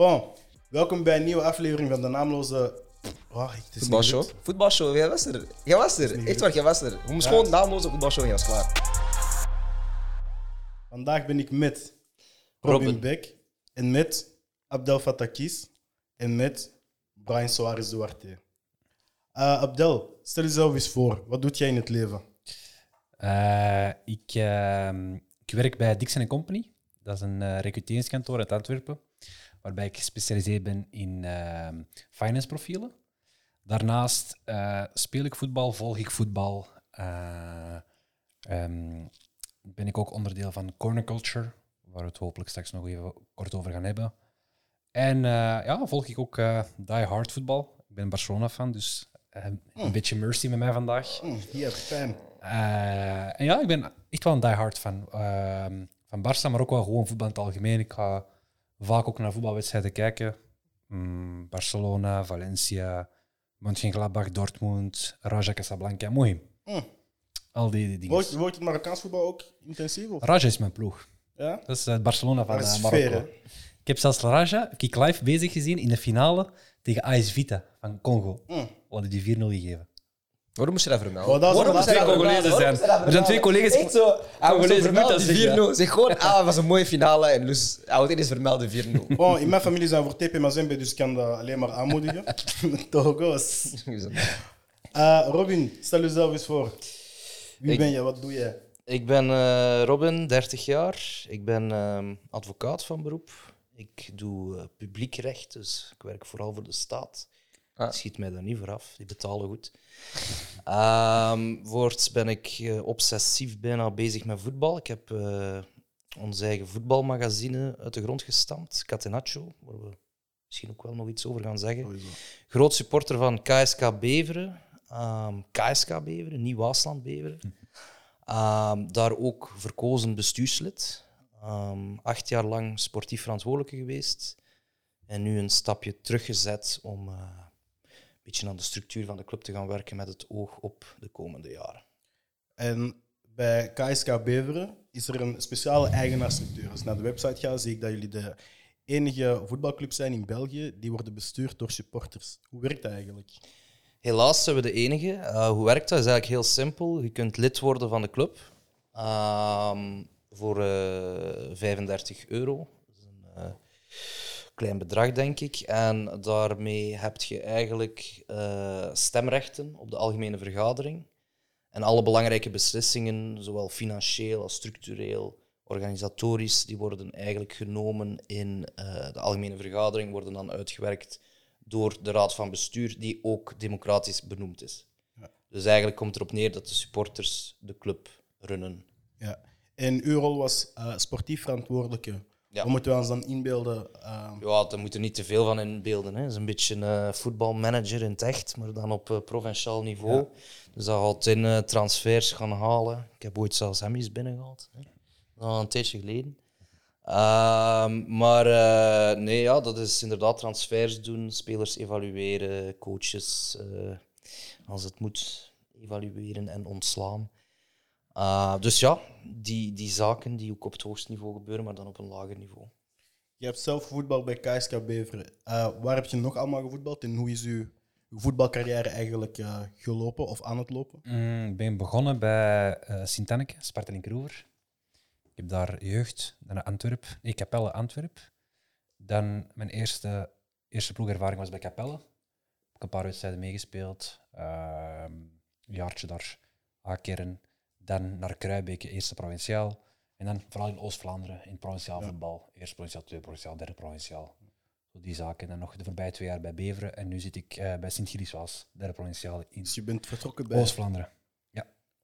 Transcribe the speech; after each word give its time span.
Bon, 0.00 0.22
welkom 0.68 1.02
bij 1.02 1.16
een 1.16 1.24
nieuwe 1.24 1.42
aflevering 1.42 1.90
van 1.90 2.00
de 2.00 2.08
naamloze... 2.08 2.82
Oh, 3.32 3.48
het 3.54 3.58
is 3.58 3.64
niet 3.74 3.78
Voetbalshow. 3.78 4.22
goed. 4.22 4.34
Voetbalshow, 4.42 4.96
jij 4.96 5.08
was 5.08 5.26
er. 5.26 5.46
Jij 5.64 5.76
was 5.76 5.98
er. 5.98 6.08
niet 6.08 6.16
Echt 6.18 6.30
goed. 6.30 6.40
waar, 6.40 6.52
jij 6.54 6.62
was 6.62 6.82
er. 6.82 6.90
We 7.06 7.12
moesten 7.12 7.32
Ja. 7.32 7.38
gewoon 7.38 7.50
naamloze 7.52 7.88
voetbalshow 7.90 8.24
en 8.24 8.30
jij 8.30 8.38
was 8.38 8.46
klaar. 8.46 8.72
Vandaag 10.88 11.26
ben 11.26 11.38
ik 11.38 11.50
met 11.50 11.94
Robin, 12.60 12.86
Robin. 12.86 13.00
Beck 13.00 13.34
en 13.72 13.90
met 13.90 14.30
Abdel 14.68 14.98
Fatakis 15.00 15.68
en 16.16 16.36
met 16.36 16.72
Brian 17.12 17.48
Soares 17.48 17.88
Duarte. 17.90 18.38
Eh, 19.32 19.60
Abdel, 19.62 20.18
stel 20.22 20.42
jezelf 20.44 20.74
eens 20.74 20.88
voor. 20.88 21.24
Wat 21.26 21.42
doet 21.42 21.58
jij 21.58 21.68
in 21.68 21.76
het 21.76 21.88
leven? 21.88 22.20
Eh, 23.16 23.88
ik, 24.04 24.30
ehm, 24.34 25.14
ik 25.14 25.50
werk 25.54 25.76
bij 25.78 25.96
Dixon 25.96 26.26
Company. 26.26 26.70
Dat 27.02 27.14
is 27.14 27.20
een 27.20 27.42
eh 27.42 27.58
recruteringskantoor 27.60 28.38
uit 28.38 28.52
Antwerpen, 28.52 29.00
waarbij 29.62 29.86
ik 29.86 29.96
gespecialiseerd 29.96 30.62
ben 30.62 30.86
in 30.90 31.24
ehm 31.24 31.82
finance 32.10 32.46
profielen. 32.46 32.92
Daarnaast 33.62 34.40
eh, 34.44 34.84
speel 34.92 35.24
ik 35.24 35.34
voetbal, 35.34 35.72
volg 35.72 35.98
ik 35.98 36.10
voetbal. 36.10 36.66
eh, 36.90 37.76
ehm, 38.40 39.06
ben 39.62 39.86
ik 39.86 39.98
ook 39.98 40.12
onderdeel 40.12 40.52
van 40.52 40.76
Corner 40.76 41.04
Culture, 41.04 41.52
waar 41.84 42.02
we 42.02 42.08
het 42.08 42.18
hopelijk 42.18 42.50
straks 42.50 42.70
nog 42.72 42.86
even 42.86 43.12
kort 43.34 43.54
over 43.54 43.70
gaan 43.70 43.84
hebben. 43.84 44.14
En 44.90 45.16
eh, 45.16 45.64
ja, 45.64 45.86
volg 45.86 46.06
ik 46.06 46.18
ook 46.18 46.40
Die 46.76 47.04
Hard 47.04 47.32
voetbal. 47.32 47.84
Ik 47.88 47.94
ben 47.94 48.08
Barcelona-fan, 48.08 48.72
dus 48.72 49.10
een 49.30 49.92
beetje 49.92 50.16
mercy 50.16 50.48
met 50.48 50.58
mij 50.58 50.72
vandaag. 50.72 51.20
Fijn. 51.70 52.16
Eh, 52.40 53.40
en 53.40 53.44
ja, 53.44 53.60
ik 53.60 53.66
ben 53.66 53.92
echt 54.08 54.24
wel 54.24 54.32
een 54.32 54.40
diehard 54.40 54.78
fan 54.78 55.08
ehm, 55.12 55.84
van 56.06 56.22
Barça, 56.22 56.50
maar 56.50 56.60
ook 56.60 56.70
wel 56.70 56.84
gewoon 56.84 57.06
voetbal 57.06 57.26
in 57.26 57.32
het 57.32 57.42
algemeen. 57.42 57.78
Ik 57.78 57.92
ga 57.92 58.24
vaak 58.80 59.08
ook 59.08 59.18
naar 59.18 59.32
voetbalwedstrijden 59.32 59.92
kijken. 59.92 60.36
Mm, 60.86 61.48
Barcelona, 61.48 62.24
Valencia, 62.24 63.08
Mönchengladbach, 63.58 64.30
Dortmund, 64.30 65.16
Raja 65.20 65.52
Casablanca, 65.52 66.10
mooi. 66.10 66.40
Hm. 66.64 66.80
Al 67.52 67.70
die, 67.70 67.88
die 67.88 67.98
dingen. 67.98 68.14
Wordt, 68.14 68.32
wordt 68.32 68.54
het 68.54 68.64
Marokkaans 68.64 69.00
voetbal 69.00 69.22
ook 69.26 69.44
intensief? 69.64 70.10
Of? 70.10 70.22
Raja 70.22 70.46
is 70.46 70.58
mijn 70.58 70.72
ploeg. 70.72 71.08
Ja? 71.36 71.60
Dat 71.66 71.76
is 71.76 71.84
het 71.84 72.02
Barcelona 72.02 72.44
van 72.44 72.58
eh, 72.58 72.64
sfeer, 72.64 73.10
Marokko. 73.10 73.10
hè? 73.10 73.38
Ik 73.80 73.86
heb 73.86 73.98
zelfs 73.98 74.20
Raja 74.20 74.72
ik 74.76 74.96
live 74.96 75.24
bezig 75.24 75.52
gezien 75.52 75.78
in 75.78 75.88
de 75.88 75.96
finale 75.96 76.52
tegen 76.82 77.02
AS 77.02 77.32
Vita 77.32 77.64
van 77.80 78.00
Congo. 78.00 78.42
Hm. 78.46 78.52
We 78.54 78.66
hadden 78.88 79.10
die 79.10 79.36
4-0 79.36 79.38
gegeven. 79.38 79.88
Waarom 80.60 80.72
moest 80.72 80.84
je 80.84 80.90
dat 80.90 81.00
vermelden? 81.00 81.34
Oh, 81.34 81.40
dat 81.40 81.54
Waarom 81.54 81.74
moest 81.74 81.90
je 81.90 81.96
Congolezen 81.96 82.42
vermelden? 82.42 82.76
zijn. 82.76 82.98
Je 83.00 83.04
Er 83.06 83.12
zijn 83.12 83.24
twee 83.24 83.40
collega's- 83.40 83.72
Echt 83.72 83.92
zo. 83.92 84.16
Congolezen 84.40 84.94
zeggen, 85.20 85.70
4-0. 85.70 85.74
Zeg 85.74 85.90
gewoon, 85.90 86.18
ah, 86.18 86.36
het 86.36 86.44
was 86.44 86.56
een 86.56 86.64
mooie 86.66 86.86
finale. 86.86 87.26
En 87.26 87.46
dus, 87.46 87.78
hij 87.84 87.96
wordt 87.96 88.12
ineens 88.12 88.28
vermelden 88.28 88.70
4-0. 88.70 89.06
Bon, 89.16 89.38
in 89.42 89.48
mijn 89.48 89.62
familie 89.62 89.88
zijn 89.88 90.02
voor 90.02 90.16
TP 90.16 90.38
Mazembe, 90.38 90.76
dus 90.76 90.90
ik 90.90 90.96
kan 90.96 91.14
dat 91.14 91.38
alleen 91.38 91.58
maar 91.58 91.70
aanmoedigen. 91.72 92.24
Togo's. 92.90 93.72
Eh, 94.92 95.26
Robin, 95.30 95.78
stel 95.80 96.00
jezelf 96.00 96.32
eens 96.32 96.44
voor. 96.46 96.70
Wie 97.58 97.72
Ik- 97.72 97.78
ben 97.78 97.90
je? 97.90 98.00
Wat 98.00 98.22
doe 98.22 98.32
jij? 98.32 98.56
Ik 98.84 99.06
ben 99.06 99.30
eh, 99.30 99.82
Robin, 99.84 100.26
30 100.26 100.64
jaar. 100.64 101.24
Ik 101.28 101.44
ben 101.44 101.72
ehm, 101.72 102.14
advocaat 102.30 102.84
van 102.84 103.02
beroep. 103.02 103.30
Ik 103.74 104.10
doe 104.14 104.56
eh, 104.58 104.64
publiek 104.76 105.14
recht, 105.16 105.52
dus 105.52 105.90
ik 105.96 106.02
werk 106.02 106.26
vooral 106.26 106.52
voor 106.54 106.62
de 106.64 106.72
staat. 106.72 107.28
Ah. 107.80 107.92
Schiet 107.92 108.18
mij 108.18 108.30
daar 108.30 108.42
niet 108.42 108.58
voor 108.58 108.72
af, 108.72 108.94
die 108.96 109.06
betalen 109.06 109.48
goed. 109.48 109.72
Ehm 110.64 111.64
voorts 111.64 112.10
ben 112.10 112.28
ik 112.28 112.46
eh, 112.46 112.86
obsessief 112.86 113.60
bijna 113.60 113.90
bezig 113.90 114.24
met 114.24 114.40
voetbal. 114.40 114.76
Ik 114.76 114.86
heb 114.86 115.10
eh, 115.10 115.58
ons 116.18 116.40
eigen 116.40 116.68
voetbalmagazine 116.68 117.76
uit 117.78 117.94
de 117.94 118.02
grond 118.02 118.22
gestampt, 118.22 118.84
Catenaccio, 118.84 119.52
waar 119.58 119.80
we 119.80 119.96
misschien 120.46 120.70
ook 120.70 120.82
wel 120.82 120.94
nog 120.94 121.08
iets 121.08 121.26
over 121.26 121.42
gaan 121.42 121.58
zeggen. 121.58 121.82
Sowieso. 121.82 122.08
Groot 122.48 122.74
supporter 122.74 123.18
van 123.18 123.42
KSK 123.42 124.00
Beveren. 124.00 124.60
Ehm, 124.88 125.40
KSK 125.50 126.04
Beveren, 126.04 126.42
niet 126.42 126.56
Waasland 126.56 127.02
Beveren. 127.02 127.54
Ehm, 128.24 128.88
daar 128.88 129.16
ook 129.16 129.52
verkozen 129.56 130.14
bestuurslid. 130.14 131.04
Acht 132.02 132.28
jaar 132.28 132.44
lang 132.44 132.80
sportief 132.80 133.22
verantwoordelijke 133.22 133.76
geweest. 133.76 134.36
En 135.06 135.22
nu 135.22 135.38
een 135.38 135.50
stapje 135.50 136.00
teruggezet 136.00 136.78
om 136.82 137.08
eh, 137.08 137.49
beetje 138.30 138.48
aan 138.48 138.56
de 138.56 138.62
structuur 138.62 139.04
van 139.04 139.16
de 139.16 139.24
club 139.24 139.42
te 139.42 139.52
gaan 139.52 139.66
werken 139.66 139.96
met 139.96 140.08
het 140.08 140.24
oog 140.28 140.58
op 140.58 140.96
de 140.98 141.08
komende 141.08 141.50
jaren. 141.50 141.84
En 142.54 143.02
bij 143.34 143.72
KSK 143.72 144.24
Beveren 144.24 144.76
is 144.90 145.08
er 145.08 145.20
een 145.20 145.40
speciale 145.40 145.88
eigenaarstructuur. 145.88 146.70
Als 146.70 146.80
ik 146.80 146.86
naar 146.86 146.96
de 146.96 147.02
website 147.02 147.36
ga, 147.36 147.56
zie 147.56 147.74
ik 147.74 147.80
dat 147.80 147.90
jullie 147.90 148.08
de 148.08 148.34
enige 148.84 149.42
voetbalclub 149.46 149.92
zijn 149.92 150.12
in 150.12 150.26
België 150.26 150.72
die 150.78 150.90
worden 150.90 151.14
bestuurd 151.14 151.58
door 151.58 151.70
supporters. 151.70 152.38
Hoe 152.48 152.60
werkt 152.60 152.82
dat 152.82 152.92
eigenlijk? 152.92 153.30
Helaas 154.00 154.44
zijn 154.44 154.56
we 154.56 154.62
de 154.62 154.72
enige. 154.72 155.12
Eh, 155.12 155.48
hoe 155.48 155.64
werkt 155.64 155.88
dat? 155.88 155.98
is 155.98 156.06
eigenlijk 156.06 156.26
heel 156.26 156.52
simpel. 156.52 157.00
Je 157.00 157.10
kunt 157.10 157.36
lid 157.36 157.58
worden 157.58 157.88
van 157.88 158.02
de 158.02 158.10
club 158.10 158.38
ehm, 158.92 160.02
voor 160.30 160.62
eh, 160.62 161.50
35 161.52 162.26
euro. 162.26 162.56
Dat 162.86 162.96
is 162.96 163.04
een 163.04 163.24
eh, 163.34 163.50
klein 164.60 164.78
bedrag, 164.78 165.12
denk 165.12 165.40
ik. 165.40 165.56
En 165.60 166.20
daarmee 166.20 166.96
heb 166.96 167.22
je 167.22 167.40
eigenlijk 167.40 168.22
eh, 168.26 168.88
stemrechten 168.92 169.74
op 169.74 169.90
de 169.90 169.96
algemene 169.96 170.38
vergadering. 170.38 171.06
En 171.70 171.82
alle 171.82 172.02
belangrijke 172.02 172.50
beslissingen, 172.50 173.44
zowel 173.44 173.68
financieel 173.68 174.42
als 174.42 174.54
structureel, 174.54 175.38
organisatorisch, 175.64 176.64
die 176.64 176.76
worden 176.76 177.10
eigenlijk 177.12 177.52
genomen 177.52 178.22
in 178.26 178.68
eh, 178.74 179.12
de 179.12 179.20
algemene 179.20 179.56
vergadering, 179.56 180.10
worden 180.10 180.32
dan 180.32 180.50
uitgewerkt 180.50 181.20
door 181.58 181.96
de 182.02 182.10
raad 182.10 182.34
van 182.34 182.50
bestuur, 182.50 182.96
die 182.98 183.18
ook 183.22 183.54
democratisch 183.58 184.22
benoemd 184.22 184.62
is. 184.62 184.86
Ja. 185.14 185.30
Dus 185.48 185.64
eigenlijk 185.64 185.96
komt 185.96 186.16
erop 186.16 186.32
neer 186.32 186.52
dat 186.52 186.68
de 186.68 186.74
supporters 186.74 187.56
de 187.60 187.78
club 187.78 188.08
runnen. 188.38 188.84
Ja. 189.18 189.40
En 189.74 190.04
uw 190.04 190.20
rol 190.20 190.36
was 190.36 190.72
eh, 190.72 190.96
sportief 190.96 191.42
verantwoordelijke. 191.42 192.20
Ja. 192.52 192.62
Hoe 192.62 192.70
moeten 192.70 192.92
we 192.92 192.98
ons 192.98 193.08
dan 193.08 193.24
inbeelden? 193.24 193.86
eh, 194.02 194.32
Ja, 194.40 194.64
daar 194.64 194.78
moet 194.78 194.94
er 194.94 195.00
niet 195.00 195.14
te 195.14 195.24
veel 195.24 195.44
van 195.44 195.60
inbeelden. 195.60 196.14
Hè. 196.14 196.20
Het 196.22 196.30
is 196.30 196.36
een 196.36 196.44
beetje 196.44 196.74
een 196.74 196.82
eh, 196.82 197.12
voetbalmanager 197.12 198.02
in 198.02 198.10
het 198.10 198.22
echt, 198.22 198.56
maar 198.56 198.72
dan 198.72 198.92
op 198.92 199.10
eh, 199.10 199.18
provinciaal 199.24 199.82
niveau. 199.82 200.26
Dus 200.74 200.84
dat 200.84 200.98
houdt 200.98 201.26
in 201.26 201.44
eh, 201.44 201.58
transfers 201.58 202.32
gaan 202.32 202.52
halen. 202.52 203.08
Ik 203.14 203.22
heb 203.22 203.38
ooit 203.38 203.54
zelfs 203.54 203.80
hem 203.80 203.94
eens 203.94 204.12
binnengehaald. 204.12 204.68
Hè. 204.72 204.80
Al 205.38 205.60
een 205.60 205.68
tijdje 205.68 205.98
geleden. 205.98 206.38
Ehm, 207.04 208.16
maar 208.16 208.44
nee, 209.18 209.40
ja, 209.42 209.60
dat 209.60 209.78
is 209.78 210.02
inderdaad 210.02 210.38
transfers 210.38 211.00
doen, 211.02 211.30
spelers 211.30 211.76
evalueren, 211.76 212.78
coaches, 212.78 213.58
als 214.66 214.84
het 214.84 215.00
moet, 215.00 215.52
evalueren 215.82 216.48
en 216.48 216.66
ontslaan. 216.66 217.30
Uh, 218.20 218.58
dus 218.60 218.80
ja, 218.80 219.00
die, 219.24 219.72
die 219.72 219.88
zaken 219.88 220.36
die 220.36 220.52
ook 220.52 220.64
op 220.64 220.72
het 220.72 220.82
hoogste 220.82 221.10
niveau 221.10 221.32
gebeuren, 221.34 221.64
maar 221.64 221.74
dan 221.74 221.86
op 221.86 221.98
een 221.98 222.04
lager 222.06 222.38
niveau. 222.38 222.68
je 223.36 223.46
hebt 223.46 223.58
zelf 223.60 223.84
voetbal 223.86 224.24
bij 224.24 224.34
KSK 224.40 224.86
Beveren. 224.86 225.32
Eh, 225.44 225.68
waar 225.80 225.94
heb 225.94 226.04
je 226.04 226.16
nog 226.16 226.36
allemaal 226.36 226.62
gevoetbald 226.62 227.04
en 227.04 227.14
hoe 227.14 227.30
is 227.30 227.44
uw, 227.44 227.66
uw 228.08 228.18
voetbalcarrière 228.18 228.88
eigenlijk 228.88 229.38
eh, 229.38 229.60
gelopen 229.74 230.26
of 230.26 230.42
aan 230.42 230.58
het 230.58 230.70
lopen? 230.70 231.00
Mm, 231.02 231.46
Ik 231.50 231.56
ben 231.56 231.76
begonnen 231.76 232.18
bij 232.18 232.78
eh 232.78 233.04
Sint-Anneke, 233.04 233.54
Sparta 233.58 233.92
in 233.92 234.00
Kroever. 234.00 234.46
Ik 235.22 235.36
heb 235.36 235.48
daar 235.48 235.84
jeugd, 235.84 236.36
dan 236.40 236.54
naar 236.54 236.64
Antwerp, 236.64 237.18
nee, 237.22 237.34
Capelle 237.34 237.72
Antwerp. 237.72 238.32
Dan 238.96 239.50
mijn 239.54 239.68
eerste, 239.68 240.30
eerste 240.68 240.92
ploegervaring 240.92 241.38
was 241.38 241.48
bij 241.50 241.58
Capelle. 241.58 241.92
Heb 241.92 242.74
ik 242.74 242.82
een 242.82 242.88
paar 242.88 243.04
wedstrijden 243.04 243.40
meegespeeld. 243.40 244.20
Ehm, 244.32 245.12
een 245.66 245.74
jaartje 245.74 246.06
daar, 246.06 246.38
A-kern. 246.88 247.40
Dan 247.90 248.18
naar 248.18 248.36
Kruibeke, 248.36 248.90
eerste 248.90 249.14
provinciaal. 249.14 249.78
En 250.16 250.26
dan 250.26 250.42
vooral 250.48 250.68
in 250.68 250.78
Oost-Vlaanderen, 250.78 251.40
in 251.44 251.58
provinciaal 251.58 252.00
Ja. 252.00 252.06
voetbal. 252.06 252.50
Eerste 252.54 252.74
provinciaal, 252.74 253.04
tweede 253.04 253.24
provinciaal, 253.24 253.56
derde 253.56 253.72
provinciaal. 253.72 254.36
Zo 254.92 255.00
die 255.00 255.14
zaken. 255.14 255.44
En 255.44 255.48
dan 255.48 255.58
nog 255.58 255.76
de 255.76 255.84
voorbije 255.84 256.10
twee 256.10 256.28
jaar 256.28 256.40
bij 256.40 256.54
Beveren. 256.54 256.96
En 256.96 257.08
nu 257.08 257.20
zit 257.20 257.36
ik 257.36 257.56
eh, 257.56 257.76
bij 257.76 257.90
Sint-Gilles 257.90 258.66
derde 258.72 258.92
provinciaal 258.92 259.44
in 259.48 259.62
Dus 259.62 259.74
je 259.74 259.82
bent 259.82 260.06
vertrokken 260.06 260.48
bij... 260.48 260.58
Oost-Vlaanderen. 260.58 261.08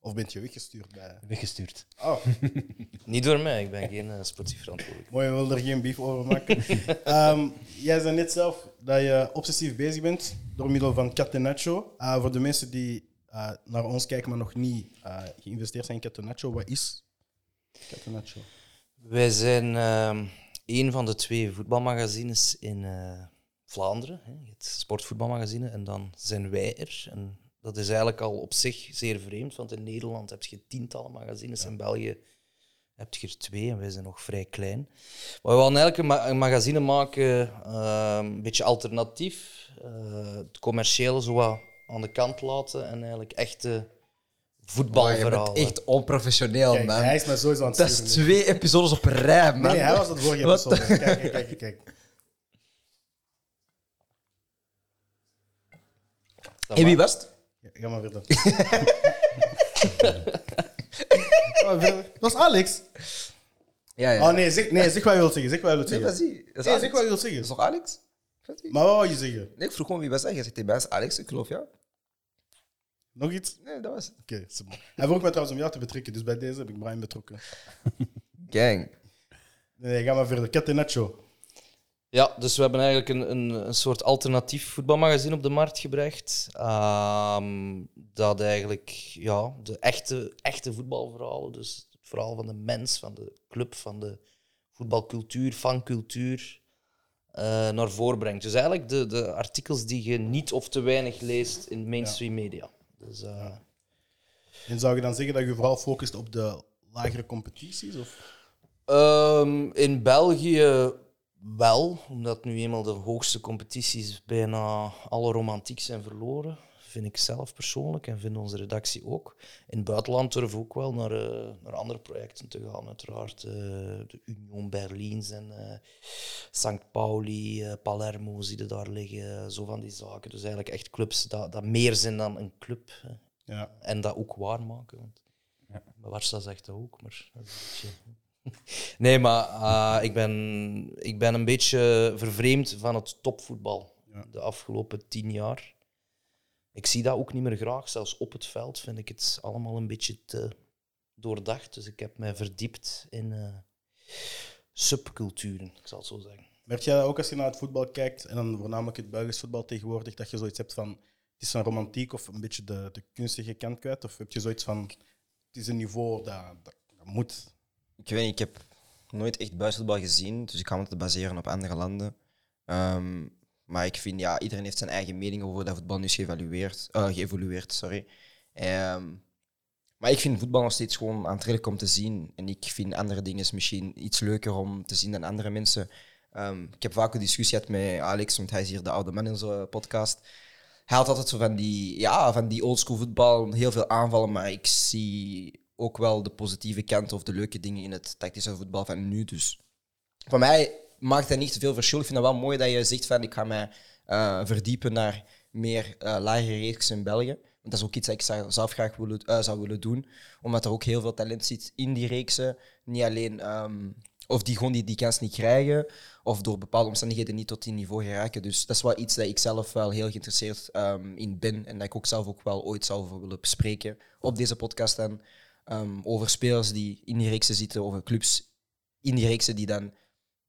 Of 0.00 0.14
bent 0.14 0.32
je 0.32 0.40
weggestuurd 0.40 0.94
bij... 0.94 1.18
Weggestuurd. 1.28 1.86
Oh, 2.02 2.16
Niet 3.04 3.24
door 3.24 3.40
mij, 3.40 3.62
ik 3.62 3.70
ben 3.70 3.88
geen 3.88 4.10
eh, 4.10 4.22
sportief 4.22 4.62
verantwoordelijk. 4.62 5.10
mooi, 5.10 5.26
je 5.26 5.32
wil 5.32 5.50
er 5.50 5.58
geen 5.58 5.82
beef 5.82 6.00
over 6.00 6.26
maken. 6.26 6.62
Ehm, 7.04 7.48
jij 7.76 8.00
zei 8.00 8.16
net 8.16 8.32
zelf 8.32 8.68
dat 8.80 9.00
je 9.00 9.30
obsessief 9.32 9.76
bezig 9.76 10.02
bent 10.02 10.36
door 10.56 10.70
middel 10.70 10.94
van 10.94 11.12
Catenaccio. 11.12 11.94
Uh, 11.98 12.20
voor 12.20 12.32
de 12.32 12.40
mensen 12.40 12.70
die 12.70 13.08
eh, 13.26 13.50
naar 13.64 13.84
ons 13.84 14.06
kijken, 14.06 14.28
maar 14.28 14.38
nog 14.38 14.54
niet 14.54 14.86
eh, 15.02 15.22
geïnvesteerd 15.38 15.84
zijn 15.84 16.00
in 16.02 16.10
Catenaccio, 16.10 16.52
wat 16.52 16.68
is 16.68 17.04
Catenaccio? 17.90 18.40
Wij 18.94 19.30
zijn 19.30 19.76
ehm 19.76 20.24
een 20.66 20.92
van 20.92 21.04
de 21.04 21.14
twee 21.14 21.52
voetbalmagazines 21.52 22.56
in 22.58 22.84
eh, 22.84 23.22
Vlaanderen. 23.64 24.20
Hè. 24.24 24.32
Het 24.50 24.64
sportvoetbalmagazine. 24.64 25.68
En 25.68 25.84
dan 25.84 26.12
zijn 26.16 26.50
wij 26.50 26.76
er. 26.76 27.06
En 27.10 27.38
dat 27.60 27.76
is 27.76 27.88
eigenlijk 27.88 28.20
al 28.20 28.38
op 28.38 28.54
zich 28.54 28.88
zeer 28.92 29.18
vreemd, 29.20 29.56
want 29.56 29.72
in 29.72 29.82
Nederland 29.82 30.30
heb 30.30 30.44
je 30.44 30.66
tientallen 30.66 31.12
magazines, 31.12 31.64
in 31.64 31.76
België 31.76 32.18
heb 32.94 33.14
je 33.14 33.26
er 33.26 33.38
twee 33.38 33.70
en 33.70 33.78
wij 33.78 33.90
zijn 33.90 34.04
nog 34.04 34.22
vrij 34.22 34.44
klein. 34.44 34.88
Maar 35.42 35.52
we 35.54 35.60
wilden 35.60 35.76
eigenlijk 35.76 35.96
een, 35.96 36.06
ma- 36.06 36.28
een 36.28 36.38
magazine 36.38 36.80
maken, 36.80 37.52
eh, 37.64 38.18
een 38.20 38.42
beetje 38.42 38.64
alternatief. 38.64 39.64
het 40.36 40.58
commerciële 40.58 41.22
zo 41.22 41.32
wat 41.32 41.60
aan 41.86 42.00
de 42.00 42.12
kant 42.12 42.40
laten 42.40 42.88
en 42.88 43.00
eigenlijk 43.00 43.32
echte 43.32 43.86
voetbalverhalen. 44.64 45.54
bent 45.54 45.66
echt 45.66 45.84
onprofessioneel, 45.84 46.72
Kijk, 46.72 46.86
man. 46.86 47.02
hij 47.02 47.14
is 47.14 47.24
mij 47.24 47.36
sowieso 47.36 47.62
aan 47.62 47.68
het 47.68 47.78
Dat 47.78 47.88
is 47.88 47.96
sturen. 47.96 48.12
twee 48.24 48.44
episodes 48.46 48.92
op 48.92 49.04
rij, 49.04 49.52
man. 49.56 49.72
Nee, 49.72 49.80
hij 49.80 49.96
was 49.96 50.08
dat 50.08 50.20
vorige 50.20 50.44
Wat? 50.44 50.66
episode. 50.66 50.98
Kijk, 50.98 51.20
kijk, 51.20 51.32
kijk, 51.32 51.58
kijk. 51.58 51.94
En 56.68 56.84
wie 56.84 56.96
was 56.96 57.12
het? 57.12 57.28
Ja, 57.60 57.70
ga 57.72 57.88
maar 57.88 58.00
verder. 58.00 58.22
Ga 61.52 61.66
maar 61.66 61.80
verder. 61.80 62.02
Dat 62.02 62.32
was 62.32 62.34
Alex. 62.34 62.80
Ja, 63.94 64.10
ja. 64.10 64.28
Oh 64.28 64.34
nee, 64.34 64.50
zeg, 64.50 64.70
nee, 64.70 64.90
zeg 64.90 65.04
wat 65.04 65.12
je 65.12 65.18
wilt 65.18 65.32
zeggen. 65.32 65.50
Zeg 65.50 65.60
wat 65.60 65.70
je 65.70 65.76
wilt 65.76 65.90
Nee, 65.90 66.00
zeggen. 66.00 66.18
dat 66.18 66.28
is. 66.36 66.44
Dat 66.54 66.56
is 66.56 66.64
Nee, 66.64 66.74
Alex. 66.74 66.80
zeg 66.80 66.90
wat 66.92 67.00
je 67.00 67.06
wilt 67.06 67.10
Dat 67.10 67.20
zeggen. 67.20 67.40
is 67.40 67.46
toch 67.48 67.58
Alex? 67.60 67.98
Maar 68.46 68.84
wat 68.84 68.94
wou 68.94 69.08
je 69.08 69.14
zeggen? 69.14 69.52
Nee, 69.56 69.68
ik 69.68 69.74
vroeg 69.74 69.86
gewoon 69.86 70.00
wie 70.00 70.10
was 70.10 70.22
dat. 70.22 70.34
Je 70.34 70.42
zegt 70.42 70.54
tegen 70.54 70.66
mij, 70.66 70.88
Alex, 70.88 71.18
ik 71.18 71.28
geloof, 71.28 71.48
ja. 71.48 71.64
Nog 73.12 73.32
iets? 73.32 73.58
Nee, 73.64 73.80
dat 73.80 73.92
was 73.92 74.06
het. 74.06 74.14
Oké, 74.20 74.44
c'est 74.48 74.64
bon. 74.68 74.78
Hij 74.94 75.06
vroeg 75.06 75.22
mij 75.22 75.30
trouwens 75.30 75.50
om 75.52 75.58
jou 75.60 75.72
te 75.72 75.78
betrekken, 75.78 76.12
dus 76.12 76.22
bij 76.22 76.38
deze 76.38 76.58
heb 76.58 76.68
ik 76.68 76.78
Brian 76.78 77.00
betrokken. 77.00 77.38
Gang. 78.50 78.90
Nee, 79.76 80.04
ga 80.04 80.14
maar 80.14 80.26
verder. 80.26 80.50
Catenaccio. 80.50 81.26
Ja, 82.08 82.34
dus 82.38 82.56
we 82.56 82.62
hebben 82.62 82.80
eigenlijk 82.80 83.08
een, 83.08 83.30
een, 83.30 83.66
een 83.66 83.74
soort 83.74 84.04
alternatief 84.04 84.68
voetbalmagazine 84.68 85.34
op 85.34 85.42
de 85.42 85.48
markt 85.48 85.78
gebracht. 85.78 86.48
Ehm, 86.52 87.82
dat 87.94 88.40
eigenlijk 88.40 88.90
ja, 89.12 89.54
de 89.62 89.78
echte, 89.78 90.32
echte 90.42 90.72
voetbalverhalen, 90.72 91.52
dus 91.52 91.88
het 91.90 92.08
verhaal 92.08 92.34
van 92.36 92.46
de 92.46 92.54
mens, 92.54 92.98
van 92.98 93.14
de 93.14 93.32
club, 93.48 93.74
van 93.74 94.00
de 94.00 94.18
voetbalcultuur, 94.72 95.52
fancultuur, 95.52 96.60
eh, 97.36 97.70
naar 97.70 97.90
voren 97.90 98.18
brengt. 98.18 98.42
Dus 98.42 98.52
eigenlijk 98.52 98.88
de, 98.88 99.06
de 99.06 99.32
artikels 99.32 99.86
die 99.86 100.10
je 100.10 100.18
niet 100.18 100.52
of 100.52 100.68
te 100.68 100.80
weinig 100.80 101.20
leest 101.20 101.66
in 101.66 101.88
mainstream 101.88 102.34
media. 102.34 102.70
Dus, 102.98 103.22
eh, 103.22 103.56
En 104.66 104.78
zou 104.78 104.96
je 104.96 105.00
dan 105.02 105.14
zeggen 105.14 105.34
dat 105.34 105.44
je 105.44 105.54
vooral 105.54 105.76
focust 105.76 106.14
op 106.14 106.32
de 106.32 106.62
lagere 106.92 107.26
competities? 107.26 107.96
Of? 107.96 108.34
Ehm, 108.84 109.70
in 109.72 110.02
België 110.02 110.92
wel, 111.56 111.98
omdat 112.08 112.44
nu 112.44 112.60
eenmaal 112.60 112.82
de 112.82 112.90
hoogste 112.90 113.40
competities 113.40 114.22
bijna 114.24 114.92
alle 115.08 115.32
romantiek 115.32 115.80
zijn 115.80 116.02
verloren. 116.02 116.58
Vind 116.96 117.08
ik 117.08 117.16
zelf 117.16 117.54
persoonlijk 117.54 118.06
en 118.06 118.18
vindt 118.18 118.38
onze 118.38 118.56
redactie 118.56 119.06
ook. 119.06 119.36
In 119.68 119.76
het 119.78 119.86
buitenland 119.86 120.32
durven 120.32 120.58
we 120.58 120.64
ook 120.64 120.74
wel 120.74 120.92
naar, 120.94 121.10
eh, 121.12 121.54
naar 121.62 121.72
andere 121.74 121.98
projecten 121.98 122.48
te 122.48 122.68
gaan, 122.70 122.86
uiteraard. 122.86 123.44
eh, 123.44 123.52
de 124.06 124.20
Union 124.24 124.70
Berlins 124.70 125.30
en 125.30 125.80
St. 126.50 126.90
Pauli, 126.92 127.74
Palermo 127.82 128.40
zie 128.40 128.58
je 128.58 128.66
daar 128.66 128.88
liggen, 128.88 129.52
zo 129.52 129.64
van 129.64 129.80
die 129.80 129.90
zaken. 129.90 130.30
Dus 130.30 130.40
eigenlijk 130.40 130.68
echt 130.68 130.90
clubs 130.90 131.22
dat, 131.24 131.52
dat 131.52 131.64
meer 131.64 131.94
zijn 131.94 132.16
dan 132.16 132.36
een 132.38 132.52
club. 132.58 132.90
hè. 133.02 133.12
Ja. 133.54 133.70
En 133.80 134.00
dat 134.00 134.16
ook 134.16 134.34
waarmaken. 134.34 134.98
Want 134.98 135.20
Ja. 135.68 135.82
Barca 135.96 136.40
zegt 136.40 136.66
dat 136.66 136.76
ook, 136.76 137.02
maar. 137.02 137.30
Nee, 138.98 139.18
maar 139.18 140.04
ik, 140.04 140.14
ben, 140.14 140.90
ik 140.94 141.18
ben 141.18 141.34
een 141.34 141.44
beetje 141.44 142.12
vervreemd 142.16 142.76
van 142.78 142.94
het 142.94 143.22
topvoetbal 143.22 143.94
de 144.30 144.40
afgelopen 144.40 145.08
tien 145.08 145.30
jaar. 145.32 145.74
Ik 146.76 146.86
zie 146.86 147.02
dat 147.02 147.16
ook 147.16 147.32
niet 147.32 147.42
meer 147.42 147.56
graag. 147.56 147.88
Zelfs 147.88 148.16
op 148.16 148.32
het 148.32 148.46
veld 148.46 148.80
vind 148.80 148.98
ik 148.98 149.08
het 149.08 149.38
allemaal 149.42 149.76
een 149.76 149.86
beetje 149.86 150.24
te 150.24 150.56
doordacht. 151.14 151.74
Dus 151.74 151.86
ik 151.86 152.00
heb 152.00 152.18
mij 152.18 152.36
verdiept 152.36 153.06
in 153.10 153.32
eh, 153.32 153.54
subculturen, 154.72 155.66
ik 155.66 155.86
zal 155.86 155.98
het 155.98 156.06
zo 156.06 156.18
zeggen. 156.18 156.46
Merk 156.64 156.80
jij 156.80 156.94
dat 156.94 157.04
ook 157.04 157.18
als 157.18 157.28
je 157.28 157.36
naar 157.36 157.46
het 157.46 157.56
voetbal 157.56 157.90
kijkt, 157.90 158.24
en 158.24 158.36
dan 158.36 158.58
voornamelijk 158.58 158.96
het 158.96 159.10
Belgisch 159.10 159.40
voetbal 159.40 159.64
tegenwoordig, 159.64 160.14
dat 160.14 160.30
je 160.30 160.36
zoiets 160.36 160.58
hebt 160.58 160.74
van, 160.74 160.88
het 161.32 161.42
is 161.42 161.52
een 161.52 161.62
romantiek 161.62 162.12
of 162.12 162.26
een 162.26 162.40
beetje 162.40 162.64
de, 162.64 162.88
de 162.92 163.02
kunstige 163.12 163.54
kant 163.54 163.78
kwijt? 163.78 164.04
Of 164.04 164.18
heb 164.18 164.32
je 164.32 164.40
zoiets 164.40 164.64
van, 164.64 164.82
het 165.46 165.56
is 165.56 165.66
een 165.66 165.76
niveau 165.76 166.24
dat, 166.24 166.54
dat, 166.62 166.74
dat 166.96 167.06
moet? 167.06 167.54
Ik 167.96 168.08
weet 168.08 168.24
niet, 168.24 168.40
ik 168.40 168.48
heb 168.48 168.66
nooit 169.10 169.36
echt 169.36 169.56
buitenvoetbal 169.56 169.98
gezien, 169.98 170.44
dus 170.44 170.60
ik 170.60 170.66
ga 170.68 170.76
me 170.76 170.86
te 170.86 170.96
baseren 170.96 171.36
op 171.36 171.46
andere 171.46 171.74
landen. 171.74 172.16
Ehm, 172.64 173.26
maar 173.66 173.86
ik 173.86 173.96
vind, 173.96 174.20
ja, 174.20 174.40
iedereen 174.40 174.64
heeft 174.64 174.78
zijn 174.78 174.90
eigen 174.90 175.18
mening 175.18 175.42
over 175.42 175.54
hoe 175.54 175.64
dat 175.64 175.76
voetbal 175.76 175.98
nu 175.98 176.04
is 176.04 176.14
geëvalueerd, 176.14 176.88
eh, 176.90 177.06
geëvolueerd. 177.06 177.72
Sorry. 177.72 178.06
Ehm, 178.52 179.04
maar 179.96 180.10
ik 180.10 180.18
vind 180.18 180.38
voetbal 180.38 180.62
nog 180.62 180.72
steeds 180.72 180.96
gewoon 180.96 181.26
aantrekkelijk 181.26 181.66
om 181.66 181.76
te 181.76 181.86
zien. 181.86 182.32
En 182.34 182.48
ik 182.48 182.64
vind 182.64 182.94
andere 182.94 183.22
dingen 183.22 183.46
misschien 183.52 184.04
iets 184.04 184.20
leuker 184.20 184.52
om 184.54 184.86
te 184.86 184.94
zien 184.94 185.12
dan 185.12 185.24
andere 185.24 185.50
mensen. 185.50 185.90
Ehm, 186.32 186.62
ik 186.62 186.82
heb 186.82 186.92
vaak 186.92 187.14
een 187.14 187.20
discussie 187.20 187.58
gehad 187.58 187.72
met 187.72 188.00
Alex, 188.00 188.36
want 188.36 188.50
hij 188.50 188.60
is 188.60 188.68
hier 188.68 188.82
de 188.82 188.90
oude 188.90 189.12
man 189.12 189.26
in 189.26 189.36
zo'n 189.36 189.68
podcast. 189.68 190.20
Hij 190.84 190.96
had 190.96 191.08
altijd 191.08 191.28
zo 191.28 191.38
van 191.38 191.56
die, 191.56 192.00
ja, 192.00 192.32
van 192.32 192.48
die 192.48 192.64
oldschool 192.64 192.96
voetbal, 192.96 193.52
heel 193.52 193.72
veel 193.72 193.88
aanvallen, 193.88 194.32
maar 194.32 194.50
ik 194.50 194.66
zie 194.66 195.60
ook 195.76 195.98
wel 195.98 196.22
de 196.22 196.30
positieve 196.30 196.82
kant 196.82 197.12
of 197.12 197.22
de 197.22 197.32
leuke 197.32 197.60
dingen 197.60 197.82
in 197.82 197.92
het 197.92 198.18
tactische 198.18 198.56
voetbal 198.56 198.84
van 198.84 199.08
nu. 199.08 199.24
Dus 199.24 199.60
voor 200.28 200.38
mij 200.38 200.85
maakt 200.98 201.28
dat 201.28 201.38
niet 201.38 201.52
te 201.52 201.58
veel 201.58 201.74
verschil. 201.74 201.98
Ik 201.98 202.06
vind 202.06 202.18
het 202.18 202.26
wel 202.26 202.36
mooi 202.36 202.58
dat 202.58 202.70
je 202.70 202.84
zegt 202.84 203.06
van 203.06 203.22
ik 203.22 203.34
ga 203.34 203.44
mij 203.44 203.70
eh, 204.04 204.40
verdiepen 204.44 204.92
naar 204.92 205.24
meer 205.50 205.94
eh 205.98 206.16
lagere 206.20 206.58
reeks 206.58 206.90
in 206.90 207.02
België. 207.02 207.38
Dat 207.62 207.72
is 207.72 207.84
ook 207.84 207.94
iets 207.94 208.06
dat 208.06 208.14
ik 208.14 208.50
zelf 208.52 208.72
graag 208.72 208.96
eh, 208.98 209.40
zou 209.40 209.60
willen 209.60 209.80
doen. 209.80 210.06
Omdat 210.42 210.64
er 210.64 210.70
ook 210.70 210.84
heel 210.84 211.00
veel 211.00 211.14
talent 211.14 211.44
zit 211.44 211.72
in 211.74 211.94
die 211.94 212.06
reeksen. 212.06 212.56
Niet 212.84 213.02
alleen 213.02 213.40
ehm, 213.40 213.88
of 214.26 214.42
die 214.42 214.56
gewoon 214.56 214.72
die, 214.72 214.84
die 214.84 214.96
kans 214.96 215.20
niet 215.20 215.32
krijgen, 215.32 215.86
of 216.22 216.40
door 216.40 216.58
bepaalde 216.58 216.88
omstandigheden 216.88 217.34
niet 217.34 217.46
tot 217.46 217.62
die 217.62 217.72
niveau 217.72 218.04
geraken. 218.04 218.42
Dus 218.42 218.66
dat 218.66 218.76
is 218.76 218.82
wel 218.82 218.98
iets 218.98 219.14
dat 219.14 219.26
ik 219.26 219.38
zelf 219.38 219.72
wel 219.72 219.90
heel 219.90 220.08
geïnteresseerd 220.08 220.68
ehm, 220.68 221.16
in 221.16 221.38
ben. 221.38 221.66
En 221.66 221.78
dat 221.78 221.86
ik 221.86 221.96
ook 221.96 222.06
zelf 222.06 222.26
ook 222.26 222.42
wel 222.42 222.64
ooit 222.64 222.84
zou 222.84 223.20
willen 223.20 223.40
bespreken 223.40 223.98
op 224.20 224.36
deze 224.36 224.56
podcast. 224.56 224.96
Dan, 224.96 225.20
ehm, 225.64 226.00
over 226.02 226.30
spelers 226.30 226.72
die 226.72 227.00
in 227.04 227.18
die 227.18 227.28
reeksen 227.28 227.54
zitten, 227.54 227.84
over 227.84 228.02
clubs 228.02 228.54
in 229.00 229.14
die 229.14 229.26
reeksen 229.26 229.56
die 229.56 229.66
dan 229.66 229.92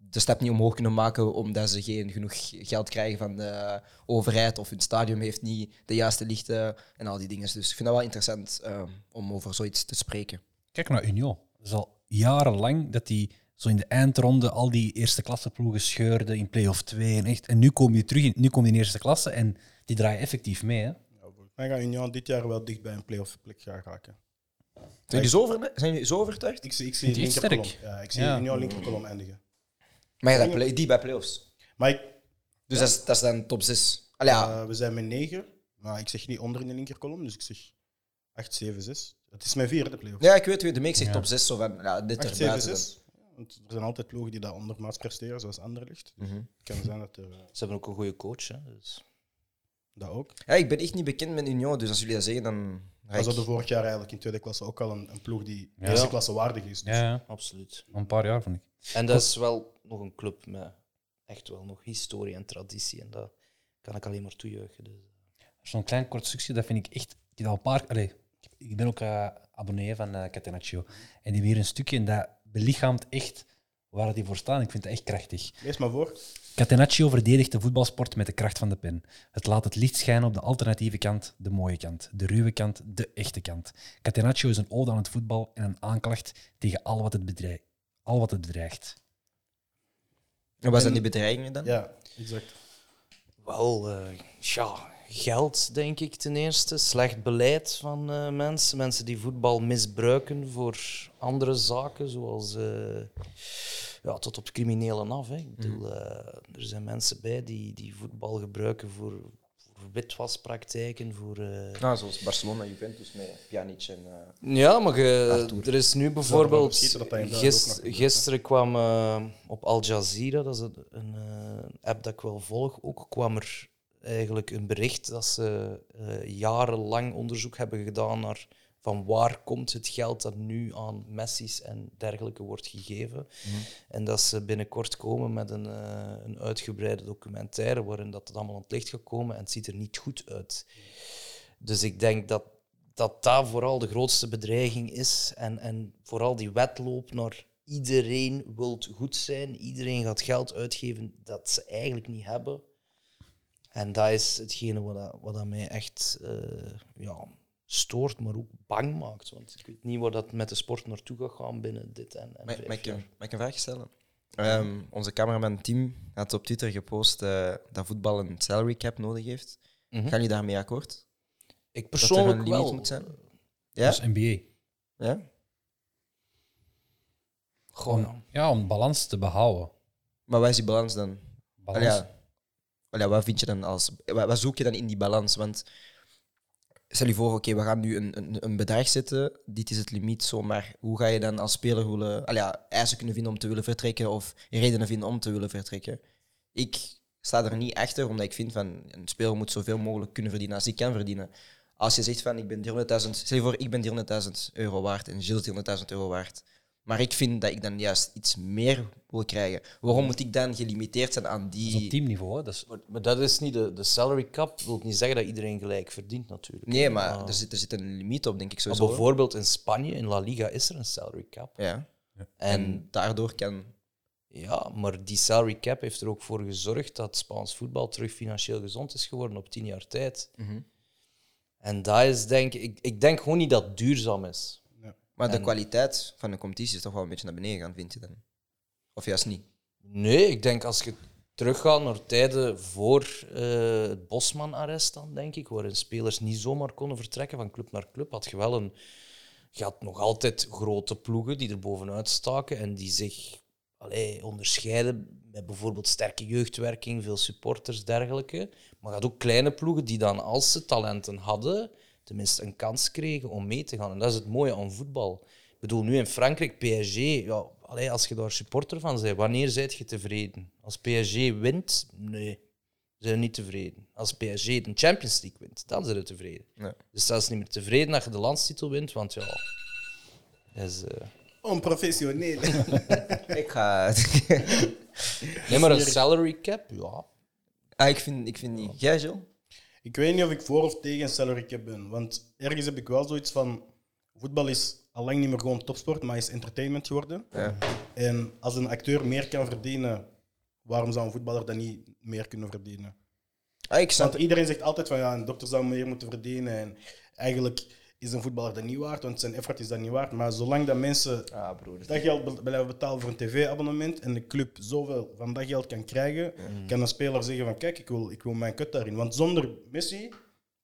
de 0.09 0.19
stap 0.19 0.41
niet 0.41 0.51
omhoog 0.51 0.73
kunnen 0.73 0.93
maken 0.93 1.33
omdat 1.33 1.69
ze 1.69 1.81
geen 1.81 2.11
genoeg 2.11 2.33
geld 2.49 2.89
krijgen 2.89 3.17
van 3.17 3.35
de 3.35 3.81
overheid 4.05 4.57
of 4.57 4.69
hun 4.69 4.79
stadion 4.79 5.19
heeft 5.19 5.41
niet 5.41 5.73
de 5.85 5.95
juiste 5.95 6.25
lichten 6.25 6.75
en 6.97 7.07
al 7.07 7.17
die 7.17 7.27
dingen. 7.27 7.49
Dus 7.53 7.69
ik 7.69 7.75
vind 7.75 7.89
dat 7.89 7.93
wel 7.93 8.01
interessant 8.01 8.59
ehm, 8.63 8.87
om 9.11 9.33
over 9.33 9.53
zoiets 9.53 9.83
te 9.83 9.95
spreken. 9.95 10.41
Kijk 10.71 10.89
naar 10.89 11.05
Union. 11.05 11.37
Het 11.57 11.65
is 11.65 11.73
al 11.73 12.01
jarenlang 12.07 12.91
dat 12.91 13.07
die 13.07 13.31
zo 13.55 13.69
in 13.69 13.75
de 13.75 13.85
eindronde 13.85 14.49
al 14.49 14.69
die 14.69 14.91
eerste 14.91 15.21
klasse 15.21 15.49
ploegen 15.49 15.81
scheurde 15.81 16.37
in 16.37 16.49
play-off 16.49 16.81
2. 16.81 17.17
En, 17.17 17.25
echt, 17.25 17.45
en 17.45 17.59
nu 17.59 17.69
kom 17.69 17.95
je 17.95 18.05
terug, 18.05 18.23
in, 18.23 18.33
nu 18.35 18.49
kom 18.49 18.65
je 18.65 18.71
in 18.71 18.77
eerste 18.77 18.99
klasse 18.99 19.29
en 19.29 19.57
die 19.85 19.95
draaien 19.95 20.19
effectief 20.19 20.63
mee. 20.63 20.83
Hè? 20.83 20.91
Ja, 21.55 21.67
gaat 21.67 21.79
Union 21.79 22.11
dit 22.11 22.27
jaar 22.27 22.47
wel 22.47 22.65
dicht 22.65 22.81
bij 22.81 22.93
een 22.93 23.05
playoff 23.05 23.37
plek 23.41 23.61
gaan 23.61 23.81
raken. 23.85 24.15
Zijn 24.73 24.89
jullie 25.07 25.29
zo, 25.29 25.41
over, 25.41 25.71
zijn 25.75 25.91
jullie 25.91 26.05
zo 26.05 26.19
overtuigd? 26.19 26.63
Ik 26.65 26.73
zie, 26.73 26.87
ik 26.87 26.95
zie 26.95 27.09
is 27.09 27.17
linkerkolom. 27.17 27.63
sterk. 27.63 27.83
Ja, 27.83 28.01
ik 28.01 28.11
zie 28.11 28.21
Ja. 28.21 28.37
Union 28.37 28.59
linkerkolom 28.59 29.05
eindigen. 29.05 29.41
Maar 30.19 30.37
dat 30.37 30.51
play- 30.51 30.73
die 30.73 30.85
bij 30.87 30.99
playoffs. 30.99 31.53
Maar 31.77 31.89
ik, 31.89 32.01
Dus 32.67 32.79
dat, 32.79 32.87
is, 32.87 33.03
dat 33.05 33.15
is 33.15 33.21
dan 33.21 33.45
top 33.45 33.61
6. 33.61 34.09
Allee, 34.17 34.33
ja. 34.33 34.61
eh, 34.61 34.67
we 34.67 34.73
zijn 34.73 34.93
met 34.93 35.03
9, 35.05 35.45
maar 35.75 35.99
ik 35.99 36.09
zeg 36.09 36.27
niet 36.27 36.39
onder 36.39 36.61
in 36.61 36.67
de 36.67 36.73
linkerkolom, 36.73 37.23
dus 37.23 37.33
ik 37.33 37.41
zeg 37.41 37.57
8, 38.33 38.53
7, 38.53 38.81
6. 38.81 39.15
Het 39.29 39.43
is 39.45 39.53
mijn 39.53 39.67
vierde 39.67 39.97
playoff. 39.97 40.23
ja, 40.23 40.35
ik 40.35 40.45
weet, 40.45 40.61
weet 40.61 40.73
de 40.75 40.79
meek 40.81 40.95
zegt 40.95 41.07
Ja. 41.07 41.13
top 41.15 41.25
6, 41.25 41.45
zo 41.45 41.55
van 41.57 41.79
ja, 41.81 42.01
dit 42.01 42.17
8, 42.17 42.29
er 42.29 42.35
7, 42.35 42.47
buiten. 42.47 42.77
6. 42.77 42.99
Want 43.35 43.55
er 43.65 43.71
zijn 43.71 43.83
altijd 43.83 44.07
ploegen 44.07 44.31
die 44.31 44.39
dat 44.39 44.53
ondermaats 44.53 44.97
presteren, 44.97 45.39
zoals 45.39 45.59
Anderlecht. 45.59 46.13
Mhm. 46.15 46.33
Het 46.35 46.43
kan 46.63 46.83
zijn 46.83 46.99
dat 46.99 47.17
er 47.17 47.23
eh, 47.23 47.37
Ze 47.37 47.57
hebben 47.59 47.77
ook 47.77 47.87
een 47.87 47.93
goede 47.93 48.15
coach. 48.15 48.47
Hè, 48.47 48.57
dus. 48.75 49.03
dat 49.93 50.09
ook. 50.09 50.31
Ja, 50.45 50.53
ik 50.53 50.69
ben 50.69 50.77
echt 50.77 50.93
niet 50.93 51.03
bekend 51.03 51.33
met 51.33 51.47
Union, 51.47 51.77
dus 51.77 51.89
als 51.89 51.99
jullie 51.99 52.13
dat 52.13 52.23
zeggen, 52.23 52.43
dan 52.43 52.81
ze 53.09 53.15
hadden 53.15 53.43
vorig 53.43 53.67
jaar 53.67 53.81
eigenlijk 53.81 54.11
in 54.11 54.19
tweede 54.19 54.39
klasse 54.39 54.63
ook 54.63 54.81
al 54.81 54.91
een, 54.91 55.11
een 55.11 55.21
ploeg 55.21 55.43
die 55.43 55.73
Ja. 55.79 55.89
eerste 55.89 56.07
klasse 56.07 56.33
waardig 56.33 56.63
is. 56.63 56.83
Dus 56.83 56.93
Ja, 56.95 57.01
ja. 57.01 57.23
Absoluut. 57.27 57.85
Al 57.93 57.99
een 57.99 58.05
paar 58.07 58.25
jaar 58.25 58.41
vond 58.41 58.55
ik. 58.55 58.61
En 58.93 59.05
dat 59.05 59.21
is 59.21 59.35
wel 59.35 59.79
nog 59.83 59.99
een 59.99 60.15
club 60.15 60.45
met 60.45 60.73
echt 61.25 61.47
wel 61.47 61.65
nog 61.65 61.83
historie 61.83 62.35
en 62.35 62.45
traditie. 62.45 63.01
En 63.01 63.09
dat 63.09 63.31
kan 63.81 63.95
ik 63.95 64.05
alleen 64.05 64.21
maar 64.21 64.35
toejuichen. 64.35 64.83
Dus. 64.83 64.93
Zo'n 65.61 65.83
klein 65.83 66.07
kort 66.07 66.25
stukje, 66.25 66.53
dat 66.53 66.65
vind 66.65 66.85
ik 66.85 66.93
echt. 66.93 67.11
Ik, 67.11 67.37
heb 67.37 67.47
al 67.47 67.53
een 67.53 67.61
paar, 67.61 67.87
allee, 67.87 68.13
ik 68.57 68.77
ben 68.77 68.87
ook 68.87 68.99
eh, 68.99 69.27
abonnee 69.51 69.95
van 69.95 70.15
eh 70.15 70.29
Catenaccio. 70.29 70.79
En 70.79 70.87
die 71.23 71.31
hebben 71.31 71.49
hier 71.49 71.57
een 71.57 71.65
stukje 71.65 71.97
en 71.97 72.05
dat 72.05 72.29
belichaamt 72.43 73.09
echt 73.09 73.45
waar 73.89 74.13
die 74.13 74.25
voor 74.25 74.37
staan. 74.37 74.61
Ik 74.61 74.71
vind 74.71 74.83
het 74.83 74.93
echt 74.93 75.03
krachtig. 75.03 75.51
Lees 75.63 75.77
maar 75.77 75.89
voor. 75.89 76.19
Catenaccio 76.55 77.09
verdedigt 77.09 77.51
de 77.51 77.59
voetbalsport 77.59 78.15
met 78.15 78.25
de 78.25 78.31
kracht 78.31 78.57
van 78.57 78.69
de 78.69 78.75
pen. 78.75 79.03
Het 79.31 79.47
laat 79.47 79.63
het 79.63 79.75
licht 79.75 79.95
schijnen 79.95 80.27
op 80.27 80.33
de 80.33 80.39
alternatieve 80.39 80.97
kant, 80.97 81.35
de 81.37 81.49
mooie 81.49 81.77
kant, 81.77 82.09
de 82.13 82.25
ruwe 82.25 82.51
kant, 82.51 82.81
de 82.85 83.09
echte 83.13 83.41
kant. 83.41 83.71
Catenaccio 84.01 84.49
is 84.49 84.57
een 84.57 84.71
ode 84.71 84.91
aan 84.91 84.97
het 84.97 85.09
voetbal 85.09 85.51
en 85.53 85.63
een 85.63 85.77
aanklacht 85.79 86.33
tegen 86.57 86.83
al 86.83 87.01
wat 87.01 87.13
het, 87.13 87.25
bedreigt. 87.25 87.66
Al 88.07 88.19
wat 88.19 88.31
het 88.31 88.41
bedreigt. 88.41 88.95
En 90.59 90.71
wat 90.71 90.81
zijn 90.81 90.93
die 90.93 91.01
bedreigingen 91.01 91.53
dan? 91.53 91.65
Ja, 91.65 91.91
exact. 92.17 92.53
Wel, 93.45 93.89
eh, 93.89 94.19
ja, 94.39 94.91
geld, 95.07 95.73
denk 95.75 95.99
ik 95.99 96.15
ten 96.15 96.35
eerste. 96.35 96.77
Slecht 96.77 97.23
beleid 97.23 97.75
van 97.75 98.11
eh, 98.11 98.29
mensen. 98.29 98.77
Mensen 98.77 99.05
die 99.05 99.17
voetbal 99.17 99.59
misbruiken 99.59 100.49
voor 100.49 100.77
andere 101.17 101.55
zaken, 101.55 102.09
zoals 102.09 102.55
eh, 102.55 103.01
ja, 104.03 104.17
tot 104.17 104.37
op 104.37 104.43
het 104.43 104.53
criminele 104.53 105.05
af. 105.05 105.27
Hè. 105.27 105.37
Ik 105.37 105.55
bedoel, 105.55 105.93
eh, 105.93 106.35
er 106.55 106.63
zijn 106.63 106.83
mensen 106.83 107.21
bij 107.21 107.43
die, 107.43 107.73
die 107.73 107.95
voetbal 107.95 108.39
gebruiken 108.39 108.89
voor 108.89 109.13
witwaspraktijken, 109.93 111.13
voor... 111.13 111.37
eh, 111.37 111.79
Nou, 111.81 111.97
zoals 111.97 112.19
Barcelona, 112.19 112.65
Juventus 112.65 113.11
met 113.13 113.29
Pjanic 113.47 113.85
en... 113.89 113.99
eh, 114.05 114.55
Ja, 114.55 114.79
maar 114.79 114.93
ge- 114.93 115.61
er 115.65 115.73
is 115.73 115.93
nu 115.93 116.11
bijvoorbeeld. 116.11 116.75
gisteren 117.83 118.41
kwam 118.41 118.75
eh, 118.75 119.23
op 119.47 119.63
Al 119.63 119.83
Jazeera, 119.83 120.43
dat 120.43 120.55
is 120.55 120.61
een, 120.61 120.75
een 120.91 121.15
app 121.81 122.03
dat 122.03 122.13
ik 122.13 122.21
wel 122.21 122.39
volg, 122.39 122.77
ook 122.81 123.05
kwam 123.09 123.35
er 123.35 123.69
eigenlijk 124.01 124.51
een 124.51 124.67
bericht 124.67 125.09
dat 125.09 125.25
ze 125.25 125.79
eh, 125.99 126.37
jarenlang 126.39 127.13
onderzoek 127.13 127.57
hebben 127.57 127.83
gedaan 127.83 128.19
naar 128.19 128.47
van 128.87 129.05
waar 129.05 129.43
komt 129.43 129.73
het 129.73 129.87
geld 129.87 130.21
dat 130.21 130.35
nu 130.35 130.75
aan 130.75 131.05
Messi's 131.07 131.61
en 131.61 131.89
dergelijke 131.97 132.43
wordt 132.43 132.67
gegeven. 132.67 133.27
En 133.87 134.03
dat 134.03 134.21
ze 134.21 134.41
binnenkort 134.41 134.97
komen 134.97 135.33
met 135.33 135.49
een, 135.49 135.65
eh, 135.65 136.13
een 136.23 136.39
uitgebreide 136.39 137.03
documentaire 137.03 137.83
waarin 137.83 138.11
dat 138.11 138.27
het 138.27 138.37
allemaal 138.37 138.55
aan 138.55 138.61
het 138.61 138.71
licht 138.71 138.89
gaat 138.89 139.03
komen 139.03 139.35
en 139.35 139.41
het 139.41 139.51
ziet 139.51 139.67
er 139.67 139.75
niet 139.75 139.97
goed 139.97 140.23
uit. 140.25 140.65
Dus 141.57 141.83
ik 141.83 141.99
denk 141.99 142.27
dat 142.27 142.43
dat 142.93 143.23
dat 143.23 143.47
vooral 143.47 143.79
de 143.79 143.87
grootste 143.87 144.27
bedreiging 144.27 144.91
is. 144.91 145.33
En, 145.35 145.59
en 145.59 145.93
vooral 146.03 146.35
die 146.35 146.51
wedloop 146.51 147.13
naar 147.13 147.45
iedereen 147.63 148.43
wil 148.55 148.81
goed 148.95 149.15
zijn, 149.15 149.55
iedereen 149.55 150.03
gaat 150.03 150.21
geld 150.21 150.53
uitgeven 150.53 151.13
dat 151.23 151.49
ze 151.49 151.65
eigenlijk 151.65 152.07
niet 152.07 152.25
hebben. 152.25 152.61
En 153.69 153.91
dat 153.91 154.09
is 154.09 154.37
hetgene 154.37 154.81
wat, 154.81 154.95
dat, 154.95 155.17
wat 155.21 155.33
dat 155.33 155.45
mij 155.45 155.67
echt 155.67 156.19
eh, 156.21 156.71
ja, 156.95 157.27
stoort, 157.69 158.19
maar 158.19 158.35
ook 158.35 158.49
bang 158.67 158.99
maakt. 158.99 159.29
Want 159.29 159.55
ik 159.57 159.65
weet 159.65 159.83
niet 159.83 159.99
waar 159.99 160.11
dat 160.11 160.31
met 160.31 160.49
de 160.49 160.55
sport 160.55 160.87
naartoe 160.87 161.17
gaat 161.17 161.31
gaan 161.31 161.61
binnen 161.61 161.93
dit 161.93 162.15
en, 162.15 162.35
en 162.35 162.45
Mag, 162.45 162.55
vijf 162.55 162.67
mag, 162.67 162.77
ik, 162.77 162.93
mag 162.93 163.27
ik 163.27 163.31
een 163.31 163.39
vraag 163.39 163.57
stellen? 163.57 163.89
Ehm, 164.31 164.81
onze 164.89 165.13
cameraman 165.13 165.61
Tim 165.61 166.11
had 166.13 166.33
op 166.33 166.45
Twitter 166.45 166.71
gepost 166.71 167.21
eh, 167.21 167.55
dat 167.71 167.87
voetbal 167.87 168.19
een 168.19 168.35
salary 168.37 168.75
cap 168.75 168.97
nodig 168.97 169.25
heeft. 169.25 169.59
Mhm. 169.89 170.01
Gaan 170.01 170.11
jullie 170.11 170.27
daarmee 170.27 170.57
akkoord? 170.57 171.07
Ik 171.45 171.51
Dat 171.51 171.73
er 171.73 171.81
een 171.83 171.89
persoonlijk 171.89 172.37
limiet 172.37 172.49
wel. 172.49 172.73
moet 172.73 172.87
zijn? 172.87 173.05
Ja? 173.71 173.89
is 173.89 174.01
NBA. 174.01 174.19
ja? 174.19 174.43
Ja. 174.97 175.29
Om, 177.85 178.23
ja, 178.31 178.49
om 178.49 178.67
balans 178.67 179.05
te 179.07 179.17
behouden. 179.17 179.71
Maar 180.23 180.39
wat 180.39 180.49
is 180.49 180.55
die 180.55 180.65
balans 180.65 180.93
dan? 180.93 181.19
Balans. 181.55 181.85
Allee, 181.85 181.97
ja. 181.97 182.15
Allee, 182.89 183.07
wat 183.07 183.23
vind 183.23 183.39
je 183.39 183.45
dan 183.45 183.63
als... 183.63 183.91
Wat, 184.05 184.27
wat 184.27 184.39
zoek 184.39 184.57
je 184.57 184.63
dan 184.63 184.73
in 184.73 184.87
die 184.87 184.97
balans? 184.97 185.35
Want 185.35 185.65
stel 186.87 187.07
je 187.07 187.13
voor, 187.13 187.33
oké, 187.33 187.55
we 187.55 187.61
gaan 187.61 187.79
nu 187.79 187.95
een, 187.95 188.17
een, 188.17 188.37
een 188.39 188.55
bedrag 188.55 188.87
zetten. 188.87 189.39
Dit 189.45 189.69
is 189.69 189.77
het 189.77 189.91
limiet, 189.91 190.23
zo. 190.23 190.41
Maar 190.41 190.75
hoe 190.79 190.97
ga 190.97 191.05
je 191.05 191.19
dan 191.19 191.39
als 191.39 191.51
speler 191.51 191.89
willen... 191.91 192.25
Eisen 192.69 192.97
kunnen 192.97 193.15
vinden 193.15 193.31
om 193.31 193.39
te 193.39 193.47
willen 193.47 193.63
vertrekken 193.63 194.09
of 194.11 194.33
redenen 194.49 194.87
vinden 194.87 195.07
om 195.07 195.19
te 195.19 195.31
willen 195.31 195.49
vertrekken? 195.49 195.99
Ik 196.51 196.77
sta 197.21 197.45
er 197.45 197.57
niet 197.57 197.75
achter, 197.75 198.09
omdat 198.09 198.25
ik 198.25 198.33
vind 198.33 198.51
van 198.51 198.81
een 198.87 199.07
speler 199.07 199.35
moet 199.35 199.51
zoveel 199.51 199.77
mogelijk 199.77 200.13
kunnen 200.13 200.31
verdienen 200.31 200.57
als 200.57 200.65
hij 200.65 200.75
kan 200.75 200.93
verdienen. 200.93 201.29
Als 201.75 201.95
je 201.95 202.03
zegt 202.03 202.21
van 202.21 202.37
ik 202.37 202.47
ben 202.47 202.65
300.000, 202.65 203.09
stel 203.09 203.37
je 203.37 203.43
voor 203.43 203.57
ik 203.57 203.69
ben 203.69 204.07
300.000 204.23 204.29
euro 204.53 204.81
waard 204.81 205.07
en 205.07 205.21
Gilles 205.21 205.49
300.000 205.79 205.85
euro 205.85 206.07
waard. 206.07 206.43
Maar 206.87 206.99
ik 207.01 207.13
vind 207.13 207.41
dat 207.41 207.51
ik 207.51 207.61
dan 207.61 207.79
juist 207.79 208.11
iets 208.13 208.35
meer 208.35 208.89
wil 209.09 209.25
krijgen. 209.25 209.61
Waarom 209.81 210.05
moet 210.05 210.19
ik 210.19 210.33
dan 210.33 210.55
gelimiteerd 210.55 211.13
zijn 211.13 211.27
aan 211.27 211.41
Dat 211.41 211.51
die... 211.51 211.67
is 211.77 211.83
op 211.83 211.89
teamniveau. 211.89 212.37
Hè. 212.37 212.43
Dat 212.43 212.53
is, 212.53 212.65
Maar, 212.65 212.79
maar 212.87 213.01
dat 213.01 213.19
is 213.19 213.39
niet 213.39 213.53
de, 213.53 213.73
de 213.73 213.83
salary 213.83 214.29
cap. 214.29 214.61
wil 214.61 214.79
niet 214.83 214.97
zeggen 214.97 215.17
dat 215.17 215.25
iedereen 215.25 215.59
gelijk 215.59 215.91
verdient, 215.91 216.29
natuurlijk. 216.29 216.65
Nee, 216.71 216.89
maar 216.89 217.09
Ah. 217.13 217.27
er, 217.27 217.33
zit, 217.33 217.51
er 217.51 217.57
zit 217.57 217.73
een 217.73 217.97
limiet 217.97 218.27
op, 218.27 218.39
denk 218.39 218.51
ik 218.51 218.65
Maar 218.65 218.75
sowieso. 218.75 218.87
bijvoorbeeld 218.87 219.35
in 219.35 219.45
Spanje, 219.45 219.91
in 219.91 220.05
La 220.05 220.19
Liga, 220.19 220.47
is 220.47 220.69
er 220.69 220.75
een 220.75 220.85
salary 220.85 221.25
cap. 221.29 221.53
Ja. 221.57 221.87
En 222.15 222.25
En 222.37 222.87
daardoor 222.91 223.35
kan... 223.35 223.63
ja, 224.27 224.71
maar 224.75 225.03
die 225.03 225.17
salary 225.17 225.59
cap 225.59 225.81
heeft 225.81 226.01
er 226.01 226.09
ook 226.09 226.21
voor 226.21 226.39
gezorgd 226.43 226.95
dat 226.95 227.17
Spaans 227.17 227.55
voetbal 227.55 227.87
terug 227.87 228.11
financieel 228.11 228.59
gezond 228.61 228.93
is 228.93 229.07
geworden 229.07 229.37
op 229.37 229.49
tien 229.49 229.65
jaar 229.65 229.87
tijd. 229.87 230.31
Mhm. 230.35 230.59
En 231.57 231.81
dat 231.81 232.03
is 232.03 232.25
denk 232.25 232.53
ik, 232.53 232.61
ik, 232.61 232.79
ik 232.81 233.01
denk 233.01 233.19
gewoon 233.21 233.37
niet 233.37 233.49
dat 233.49 233.63
het 233.63 233.77
duurzaam 233.77 234.25
is. 234.25 234.61
Maar 235.17 235.29
de 235.29 235.35
En- 235.35 235.41
kwaliteit 235.41 236.13
van 236.17 236.31
de 236.31 236.37
competitie 236.37 236.75
is 236.75 236.81
toch 236.81 236.93
wel 236.93 237.03
een 237.03 237.09
beetje 237.09 237.25
naar 237.25 237.33
beneden 237.33 237.59
gaan, 237.59 237.73
vind 237.73 237.93
je 237.93 237.99
dan? 237.99 238.15
Of 238.93 239.05
juist 239.05 239.25
niet? 239.25 239.41
Nee, 239.81 240.27
ik 240.27 240.41
denk 240.43 240.63
als 240.63 240.83
je 240.83 240.93
teruggaat 241.35 241.81
naar 241.83 242.05
tijden 242.05 242.59
voor 242.59 243.25
eh, 243.33 243.81
het 243.81 244.07
Bosman-arrest, 244.07 244.93
dan 244.93 245.13
denk 245.13 245.35
ik, 245.35 245.47
waarin 245.47 245.75
spelers 245.75 246.19
niet 246.19 246.37
zomaar 246.37 246.73
konden 246.73 246.97
vertrekken 246.97 247.37
van 247.37 247.51
club 247.51 247.71
naar 247.71 247.91
club, 247.91 248.11
had 248.11 248.25
je 248.25 248.37
wel 248.37 248.53
een. 248.55 248.73
Je 249.51 249.63
had 249.63 249.81
nog 249.81 249.99
altijd 249.99 250.47
grote 250.51 250.95
ploegen 250.95 251.37
die 251.37 251.49
er 251.49 251.59
bovenuit 251.59 252.09
staken 252.09 252.57
en 252.57 252.73
die 252.75 252.89
zich 252.91 253.41
allee, 253.77 254.25
onderscheiden 254.25 255.21
met 255.31 255.45
bijvoorbeeld 255.45 255.87
sterke 255.87 256.25
jeugdwerking, 256.25 257.03
veel 257.03 257.17
supporters, 257.17 257.85
dergelijke. 257.85 258.49
Maar 258.79 258.91
je 258.93 258.99
had 259.01 259.11
ook 259.11 259.19
kleine 259.19 259.51
ploegen 259.51 259.85
die 259.85 259.97
dan, 259.97 260.19
als 260.23 260.51
ze 260.51 260.65
talenten 260.65 261.17
hadden, 261.17 261.71
tenminste 262.07 262.43
een 262.43 262.55
kans 262.55 262.91
kregen 262.91 263.29
om 263.29 263.47
mee 263.47 263.63
te 263.63 263.77
gaan. 263.77 263.91
En 263.91 263.99
dat 263.99 264.09
is 264.09 264.15
het 264.15 264.27
mooie 264.27 264.55
aan 264.55 264.71
voetbal. 264.71 265.21
Ik 265.51 265.59
bedoel, 265.59 265.83
nu 265.83 265.97
in 265.97 266.05
Frankrijk, 266.05 266.57
PSG, 266.59 266.95
ja, 267.25 267.45
allee, 267.61 267.91
als 267.91 268.07
je 268.07 268.15
daar 268.15 268.31
supporter 268.31 268.79
van 268.79 269.01
bent, 269.01 269.17
wanneer 269.17 269.49
zijt 269.49 269.73
je 269.73 269.85
tevreden? 269.85 270.51
Als 270.61 270.77
PSG 270.77 271.13
wint, 271.39 271.87
nee, 271.95 272.39
zijn 272.99 273.13
we 273.13 273.19
niet 273.19 273.33
tevreden. 273.33 273.87
Als 273.93 274.11
PSG 274.13 274.45
de 274.45 274.71
Champions 274.73 275.21
League 275.21 275.39
wint, 275.39 275.63
dan 275.67 275.83
zijn 275.85 275.97
we 275.97 276.03
tevreden. 276.03 276.45
Ja. 276.55 276.73
Dus 276.91 277.05
dat 277.05 277.21
is 277.21 277.27
niet 277.29 277.37
meer 277.37 277.47
tevreden 277.47 277.91
dat 277.91 278.03
je 278.03 278.09
de 278.09 278.17
landstitel 278.17 278.69
wint, 278.69 278.91
want 278.91 279.13
ja, 279.13 279.25
dat 280.53 280.69
is... 280.69 280.83
eh, 280.83 281.07
Onprofessioneel. 281.41 282.41
Ik 283.41 283.45
ga... 283.49 283.93
Nee, 285.49 285.59
maar 285.59 285.71
een 285.71 285.81
salary 285.81 286.37
cap, 286.41 286.61
ja. 286.71 287.05
ah, 287.75 287.89
ik 287.89 287.97
vind, 287.99 288.27
ik 288.27 288.37
vind 288.37 288.53
niet... 288.53 288.79
Jij, 288.79 288.99
Gilles? 288.99 289.17
Ik 289.87 289.95
weet 289.95 290.15
niet 290.15 290.23
of 290.23 290.31
ik 290.31 290.41
voor 290.41 290.63
of 290.63 290.79
tegen 290.79 291.09
cap 291.47 291.65
ben. 291.65 291.89
Want 291.89 292.33
ergens 292.37 292.65
heb 292.65 292.77
ik 292.77 292.87
wel 292.87 293.07
zoiets 293.07 293.31
van... 293.31 293.63
Voetbal 294.13 294.47
is 294.47 294.75
al 294.91 295.03
lang 295.05 295.19
niet 295.19 295.29
meer 295.29 295.39
gewoon 295.39 295.63
topsport, 295.63 296.03
maar 296.03 296.17
is 296.17 296.29
entertainment 296.29 296.87
geworden. 296.87 297.25
Ja. 297.31 297.57
En 297.93 298.33
als 298.39 298.55
een 298.55 298.67
acteur 298.67 299.05
meer 299.05 299.27
kan 299.27 299.45
verdienen, 299.45 300.05
waarom 300.61 300.91
zou 300.91 301.05
een 301.05 301.11
voetballer 301.11 301.45
dan 301.45 301.57
niet 301.57 301.89
meer 301.99 302.27
kunnen 302.27 302.49
verdienen? 302.49 302.95
Ah, 303.67 303.79
ik 303.79 303.91
snap 303.91 304.11
Want 304.11 304.21
iedereen 304.21 304.45
zegt 304.45 304.61
altijd 304.61 304.87
van 304.87 304.97
ja, 304.97 305.13
een 305.13 305.25
dokter 305.25 305.47
zou 305.47 305.65
meer 305.65 305.87
moeten 305.87 306.09
verdienen. 306.09 306.53
En 306.57 306.77
eigenlijk 307.15 307.65
is 307.99 308.13
een 308.13 308.21
voetballer 308.21 308.53
dat 308.53 308.63
niet 308.63 308.77
waard, 308.77 309.03
want 309.03 309.19
zijn 309.19 309.33
effort 309.33 309.59
is 309.59 309.67
dat 309.67 309.79
niet 309.79 309.89
waard. 309.89 310.11
Maar 310.11 310.31
zolang 310.31 310.65
dat 310.65 310.77
mensen 310.77 311.23
Ah, 311.33 311.55
broer. 311.61 311.77
dat 311.87 311.97
geld 311.99 312.43
blijven 312.43 312.67
betalen 312.67 312.99
voor 313.01 313.09
een 313.09 313.15
tv-abonnement 313.15 313.99
en 313.99 314.13
de 314.13 314.27
club 314.27 314.57
zoveel 314.59 315.13
van 315.17 315.33
dat 315.33 315.45
geld 315.45 315.67
kan 315.67 315.85
krijgen, 315.85 316.33
kan 316.67 316.81
een 316.81 316.87
speler 316.87 317.23
zeggen 317.23 317.45
van 317.45 317.57
kijk, 317.57 317.79
ik 317.79 317.87
wil, 317.87 318.11
ik 318.11 318.23
wil 318.23 318.33
mijn 318.33 318.53
kut 318.53 318.71
daarin. 318.71 318.95
Want 318.95 319.15
zonder 319.15 319.49
Messi 319.71 320.09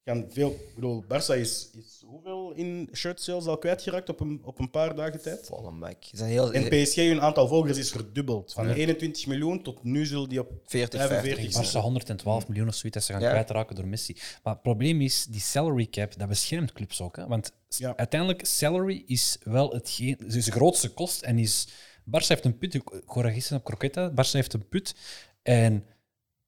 gaan 0.05 0.25
veel... 0.29 0.49
Ik 0.51 0.75
bedoel, 0.75 1.03
Barça 1.03 1.37
is, 1.37 1.69
is 1.77 2.01
hoeveel 2.05 2.51
in 2.51 2.89
shirt 2.93 3.21
sales 3.21 3.45
al 3.45 3.57
kwijtgeraakt 3.57 4.09
op 4.09 4.19
een, 4.19 4.41
op 4.43 4.59
een 4.59 4.69
paar 4.69 4.95
dagen 4.95 5.21
tijd? 5.21 5.49
Bak. 5.79 6.03
Ze 6.03 6.17
zijn 6.17 6.29
heel... 6.29 6.53
En 6.53 6.83
PSG, 6.83 6.95
hun 6.95 7.21
aantal 7.21 7.47
volgers 7.47 7.77
is 7.77 7.91
verdubbeld. 7.91 8.53
Van 8.53 8.69
21 8.69 9.27
miljoen 9.27 9.61
tot 9.63 9.83
nu 9.83 10.05
zullen 10.05 10.29
die 10.29 10.39
op 10.39 10.51
40, 10.65 10.99
45 10.99 11.35
50. 11.35 11.51
zijn. 11.53 11.63
Barca 11.63 11.79
112 11.79 12.47
miljoen 12.47 12.67
of 12.67 12.75
zoiets 12.75 12.97
dat 12.97 13.03
ze 13.07 13.11
gaan 13.13 13.21
Ja. 13.21 13.29
kwijtraken 13.29 13.75
door 13.75 13.87
Messi. 13.87 14.17
Maar 14.43 14.53
het 14.53 14.61
probleem 14.61 15.01
is, 15.01 15.25
die 15.25 15.41
salary 15.41 15.87
cap, 15.87 16.17
dat 16.17 16.27
beschermt 16.27 16.71
clubs 16.73 17.01
ook. 17.01 17.15
Hè? 17.15 17.27
Want 17.27 17.51
Ja. 17.67 17.95
uiteindelijk, 17.97 18.45
salary 18.45 19.03
is 19.05 19.37
wel 19.43 19.69
hetgeen, 19.71 20.17
is 20.27 20.45
de 20.45 20.51
grootste 20.51 20.89
kost 20.89 21.21
en 21.21 21.37
is... 21.39 21.67
Barca 22.05 22.27
heeft 22.27 22.45
een 22.45 22.57
put, 22.57 22.73
ik 22.73 23.03
hoor 23.05 23.23
gisteren 23.29 23.57
op 23.59 23.65
Croquetta, 23.65 24.09
Barca 24.09 24.31
heeft 24.31 24.53
een 24.53 24.67
put 24.67 24.95
en 25.41 25.85